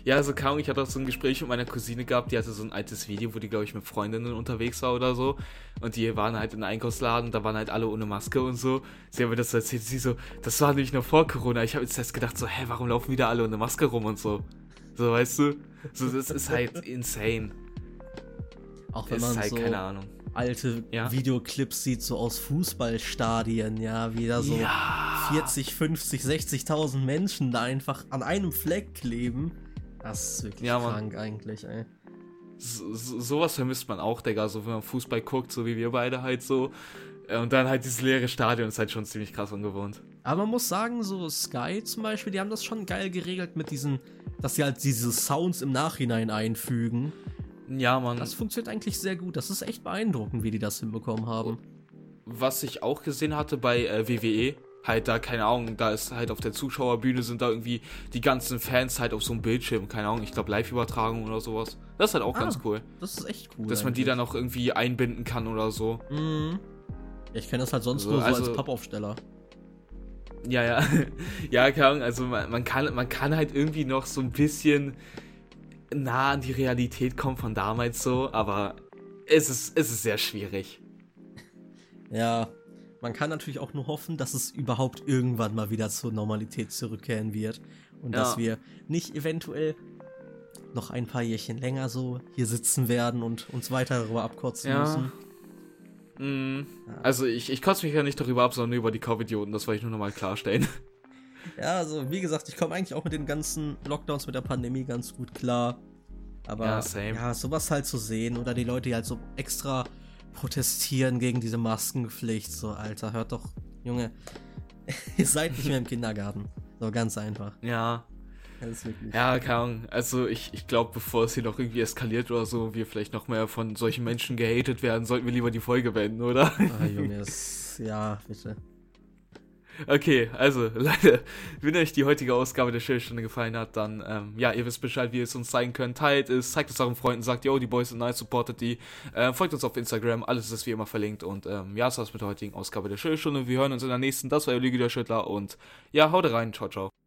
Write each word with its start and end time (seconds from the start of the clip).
Ja, 0.03 0.17
also 0.17 0.33
kaum, 0.35 0.59
ich 0.59 0.69
hatte 0.69 0.83
auch 0.83 0.85
so 0.87 0.99
ein 0.99 1.05
Gespräch 1.07 1.41
mit 1.41 1.49
meiner 1.49 1.65
Cousine 1.65 2.05
gehabt, 2.05 2.31
die 2.31 2.37
hatte 2.37 2.51
so 2.51 2.61
ein 2.63 2.71
altes 2.71 3.07
Video, 3.07 3.33
wo 3.33 3.39
die, 3.39 3.49
glaube 3.49 3.65
ich, 3.65 3.73
mit 3.73 3.83
Freundinnen 3.83 4.31
unterwegs 4.33 4.83
war 4.83 4.93
oder 4.93 5.15
so. 5.15 5.37
Und 5.81 5.95
die 5.95 6.15
waren 6.15 6.35
halt 6.37 6.53
in 6.53 6.61
einem 6.63 6.73
Einkaufsladen, 6.73 7.31
da 7.31 7.43
waren 7.43 7.55
halt 7.55 7.71
alle 7.71 7.87
ohne 7.87 8.05
Maske 8.05 8.39
und 8.43 8.55
so. 8.55 8.83
Sie 9.09 9.23
haben 9.23 9.31
mir 9.31 9.35
das 9.35 9.49
so 9.49 9.57
erzählt, 9.57 9.81
sie 9.81 9.97
so, 9.97 10.15
das 10.43 10.61
war 10.61 10.69
nämlich 10.69 10.93
noch 10.93 11.03
vor 11.03 11.25
Corona. 11.27 11.63
Ich 11.63 11.73
habe 11.73 11.83
jetzt 11.85 11.97
erst 11.97 12.13
gedacht, 12.13 12.37
so, 12.37 12.45
hä, 12.45 12.65
warum 12.67 12.87
laufen 12.87 13.11
wieder 13.11 13.29
alle 13.29 13.43
ohne 13.43 13.57
Maske 13.57 13.85
rum 13.85 14.05
und 14.05 14.19
so. 14.19 14.43
So, 14.95 15.11
weißt 15.11 15.39
du? 15.39 15.55
So, 15.93 16.07
das 16.09 16.29
ist 16.29 16.49
halt 16.49 16.85
insane. 16.85 17.51
Auch 18.91 19.09
wenn 19.09 19.21
man 19.21 19.37
halt 19.37 19.49
so 19.49 19.55
keine 19.55 19.77
Ahnung. 19.79 20.03
alte 20.33 20.83
Ja. 20.91 21.11
Videoclips 21.11 21.83
sieht, 21.83 22.01
so 22.01 22.17
aus 22.17 22.37
Fußballstadien, 22.39 23.77
ja, 23.77 24.13
wie 24.15 24.27
da 24.27 24.41
so 24.41 24.55
Ja. 24.55 25.29
40, 25.31 25.73
50, 25.73 26.21
60.000 26.21 26.97
Menschen 26.99 27.51
da 27.51 27.61
einfach 27.61 28.05
an 28.09 28.21
einem 28.21 28.51
Fleck 28.51 28.93
kleben. 28.95 29.51
Das 29.99 30.35
ist 30.37 30.43
wirklich 30.43 30.67
Ja, 30.67 30.79
Mann. 30.79 31.09
krank 31.09 31.15
eigentlich, 31.17 31.63
ey. 31.63 31.85
So, 32.57 32.93
so, 32.93 33.19
sowas 33.19 33.55
vermisst 33.55 33.87
man 33.87 33.99
auch, 33.99 34.21
Digga, 34.21 34.47
so 34.49 34.65
wenn 34.65 34.73
man 34.73 34.81
Fußball 34.81 35.21
guckt, 35.21 35.51
so 35.51 35.65
wie 35.65 35.77
wir 35.77 35.89
beide 35.91 36.21
halt 36.21 36.43
so. 36.43 36.71
Äh, 37.27 37.37
Und 37.37 37.53
dann 37.53 37.67
halt 37.67 37.83
dieses 37.85 38.01
leere 38.01 38.27
Stadion 38.27 38.67
ist 38.67 38.77
halt 38.77 38.91
schon 38.91 39.05
ziemlich 39.05 39.33
krass 39.33 39.51
ungewohnt. 39.51 40.03
Aber 40.23 40.41
man 40.43 40.49
muss 40.51 40.67
sagen, 40.69 41.01
so 41.03 41.27
Sky 41.29 41.83
zum 41.83 42.03
Beispiel, 42.03 42.31
die 42.31 42.39
haben 42.39 42.49
das 42.49 42.63
schon 42.63 42.85
geil 42.85 43.09
geregelt 43.09 43.55
mit 43.55 43.71
diesen, 43.71 43.99
dass 44.39 44.55
sie 44.55 44.63
halt 44.63 44.83
diese 44.83 45.11
Sounds 45.11 45.61
im 45.61 45.71
Nachhinein 45.71 46.29
einfügen. 46.29 47.11
Ja, 47.69 47.99
Mann. 47.99 48.17
Das 48.17 48.33
funktioniert 48.33 48.69
eigentlich 48.69 48.99
sehr 48.99 49.15
gut. 49.15 49.35
Das 49.37 49.49
ist 49.49 49.61
echt 49.61 49.83
beeindruckend, 49.83 50.43
wie 50.43 50.51
die 50.51 50.59
das 50.59 50.79
hinbekommen 50.79 51.25
haben. 51.25 51.57
was 52.25 52.61
ich 52.63 52.83
auch 52.83 53.01
gesehen 53.01 53.35
hatte 53.35 53.57
bei 53.57 53.85
äh, 53.87 54.07
WWE, 54.07 54.55
halt 54.85 55.07
da, 55.07 55.19
keine 55.19 55.45
Ahnung, 55.45 55.75
da 55.77 55.91
ist 55.91 56.11
halt 56.11 56.31
auf 56.31 56.39
der 56.39 56.51
Zuschauerbühne 56.51 57.23
sind 57.23 57.41
da 57.41 57.49
irgendwie 57.49 57.81
die 58.13 58.21
ganzen 58.21 58.59
Fans 58.59 58.99
halt 58.99 59.13
auf 59.13 59.23
so 59.23 59.33
einem 59.33 59.41
Bildschirm, 59.41 59.87
keine 59.87 60.07
Ahnung, 60.07 60.23
ich 60.23 60.31
glaube 60.31 60.49
Live-Übertragung 60.51 61.23
oder 61.25 61.39
sowas. 61.41 61.77
Das 61.97 62.11
ist 62.11 62.13
halt 62.13 62.23
auch 62.23 62.35
Ah, 62.35 62.39
ganz 62.39 62.59
cool. 62.63 62.81
Das 62.99 63.15
ist 63.17 63.27
echt 63.29 63.49
cool. 63.57 63.67
Dass 63.67 63.83
man 63.83 63.93
die 63.93 64.01
eigentlich. 64.01 64.11
dann 64.11 64.19
auch 64.19 64.33
irgendwie 64.35 64.71
einbinden 64.71 65.23
kann 65.23 65.47
oder 65.47 65.71
so. 65.71 65.99
Mhm. 66.09 66.59
Ich 67.33 67.49
kenne 67.49 67.63
das 67.63 67.73
halt 67.73 67.83
sonst 67.83 68.03
So, 68.03 68.11
nur 68.11 68.19
so 68.19 68.25
also- 68.25 68.43
als 68.45 68.53
Pappaufsteller. 68.55 69.15
Ja, 70.47 70.63
ja. 70.63 70.83
ja, 71.51 71.71
keine 71.71 71.87
Ahnung, 71.87 72.01
also 72.03 72.25
man, 72.25 72.49
man, 72.49 72.63
kann, 72.63 72.93
man 72.95 73.07
kann 73.09 73.35
halt 73.35 73.53
irgendwie 73.55 73.85
noch 73.85 74.05
so 74.05 74.21
ein 74.21 74.31
bisschen 74.31 74.95
nah 75.93 76.31
an 76.31 76.41
die 76.41 76.51
Realität 76.51 77.17
kommen 77.17 77.37
von 77.37 77.53
damals 77.53 78.01
so, 78.01 78.31
aber 78.31 78.75
es 79.27 79.49
ist, 79.49 79.77
es 79.77 79.91
ist 79.91 80.03
sehr 80.03 80.17
schwierig. 80.17 80.81
Ja, 82.09 82.49
man 83.01 83.13
kann 83.13 83.29
natürlich 83.29 83.59
auch 83.59 83.73
nur 83.73 83.87
hoffen, 83.87 84.17
dass 84.17 84.33
es 84.33 84.51
überhaupt 84.51 85.03
irgendwann 85.05 85.55
mal 85.55 85.69
wieder 85.69 85.89
zur 85.89 86.11
Normalität 86.11 86.71
zurückkehren 86.71 87.33
wird. 87.33 87.61
Und 88.01 88.15
dass 88.15 88.33
Ja. 88.33 88.37
wir 88.37 88.57
nicht 88.87 89.15
eventuell 89.15 89.75
noch 90.73 90.89
ein 90.89 91.05
paar 91.07 91.21
Jährchen 91.21 91.57
länger 91.57 91.87
so 91.89 92.19
hier 92.35 92.45
sitzen 92.45 92.87
werden 92.87 93.21
und 93.23 93.49
uns 93.51 93.71
weiter 93.71 93.99
darüber 94.03 94.23
abkotzen 94.23 94.71
Ja. 94.71 94.81
müssen. 94.81 95.11
Mm, 96.21 96.67
Also 97.01 97.25
ich, 97.25 97.49
ich 97.51 97.61
kotze 97.61 97.85
mich 97.85 97.95
ja 97.95 98.03
nicht 98.03 98.19
darüber 98.19 98.43
ab, 98.43 98.53
sondern 98.53 98.77
über 98.77 98.91
die 98.91 98.99
Kaufidioten, 98.99 99.51
das 99.51 99.67
wollte 99.67 99.77
ich 99.77 99.81
nur 99.83 99.91
nochmal 99.91 100.11
klarstellen. 100.11 100.67
Ja, 101.57 101.77
also 101.77 102.11
wie 102.11 102.21
gesagt, 102.21 102.47
ich 102.49 102.55
komme 102.55 102.75
eigentlich 102.75 102.93
auch 102.93 103.03
mit 103.03 103.13
den 103.13 103.25
ganzen 103.25 103.77
Lockdowns 103.87 104.27
mit 104.27 104.35
der 104.35 104.41
Pandemie 104.41 104.83
ganz 104.83 105.13
gut 105.15 105.33
klar. 105.33 105.79
Aber 106.47 106.65
Ja, 106.65 107.01
ja, 107.13 107.33
sowas 107.33 107.71
halt 107.71 107.85
zu 107.85 107.97
sehen 107.97 108.37
oder 108.37 108.53
die 108.53 108.63
Leute, 108.63 108.89
die 108.89 108.95
halt 108.95 109.05
so 109.05 109.19
extra 109.35 109.85
protestieren 110.33 111.19
gegen 111.19 111.41
diese 111.41 111.57
Maskenpflicht, 111.57 112.51
so 112.51 112.69
Alter, 112.69 113.13
hört 113.13 113.31
doch, 113.31 113.49
Junge, 113.83 114.11
ihr 115.17 115.25
seid 115.25 115.53
nicht 115.53 115.67
mehr 115.67 115.77
im 115.79 115.85
Kindergarten. 115.87 116.45
So 116.79 116.91
ganz 116.91 117.17
einfach. 117.17 117.53
Ja. 117.61 118.05
Ja, 119.13 119.39
keine 119.39 119.55
Ahnung. 119.55 119.81
Also 119.89 120.27
ich, 120.27 120.49
ich 120.53 120.67
glaube, 120.67 120.91
bevor 120.93 121.25
es 121.25 121.33
hier 121.33 121.43
noch 121.43 121.59
irgendwie 121.59 121.81
eskaliert 121.81 122.29
oder 122.31 122.45
so, 122.45 122.73
wir 122.73 122.85
vielleicht 122.85 123.13
noch 123.13 123.27
mehr 123.27 123.47
von 123.47 123.75
solchen 123.75 124.03
Menschen 124.03 124.37
gehatet 124.37 124.83
werden, 124.83 125.05
sollten 125.05 125.25
wir 125.25 125.33
lieber 125.33 125.51
die 125.51 125.59
Folge 125.59 125.91
beenden, 125.91 126.21
oder? 126.21 126.53
Ah, 126.57 126.85
Junge, 126.95 127.19
das, 127.19 127.79
ja, 127.79 128.19
bitte. 128.27 128.55
Okay, 129.87 130.29
also 130.37 130.63
Leute, 130.75 131.23
wenn 131.61 131.75
euch 131.75 131.93
die 131.93 132.03
heutige 132.03 132.33
Ausgabe 132.33 132.71
der 132.71 132.79
Schillstunde 132.79 133.23
gefallen 133.23 133.55
hat, 133.55 133.75
dann, 133.77 134.03
ähm, 134.05 134.33
ja, 134.37 134.51
ihr 134.51 134.65
wisst 134.65 134.81
Bescheid, 134.81 135.11
wie 135.11 135.17
ihr 135.17 135.23
es 135.23 135.35
uns 135.35 135.49
zeigen 135.49 135.73
könnt. 135.73 135.97
Teilt 135.97 136.29
es, 136.29 136.51
zeigt 136.51 136.69
es 136.69 136.79
euren 136.79 136.95
Freunden, 136.95 137.23
sagt, 137.23 137.45
yo, 137.45 137.57
die 137.57 137.67
Boys 137.67 137.89
sind 137.89 137.99
nice, 137.99 138.17
supportet 138.17 138.61
die. 138.61 138.77
Äh, 139.13 139.33
folgt 139.33 139.53
uns 139.53 139.63
auf 139.63 139.75
Instagram, 139.77 140.23
alles 140.23 140.51
ist 140.51 140.65
wie 140.65 140.71
immer 140.71 140.85
verlinkt. 140.85 141.23
Und 141.23 141.45
ähm, 141.45 141.75
ja, 141.75 141.85
das 141.85 141.97
war's 141.97 142.13
mit 142.13 142.21
der 142.21 142.29
heutigen 142.29 142.53
Ausgabe 142.53 142.89
der 142.89 142.97
Schillstunde. 142.97 143.47
Wir 143.47 143.59
hören 143.59 143.71
uns 143.71 143.83
in 143.83 143.89
der 143.89 143.97
nächsten. 143.97 144.29
Das 144.29 144.47
war 144.47 144.53
Lüge 144.55 144.77
der 144.77 144.89
Schüttler 144.89 145.27
und 145.27 145.57
ja, 145.91 146.11
haut 146.11 146.25
rein, 146.31 146.53
ciao, 146.53 146.69
ciao. 146.69 147.00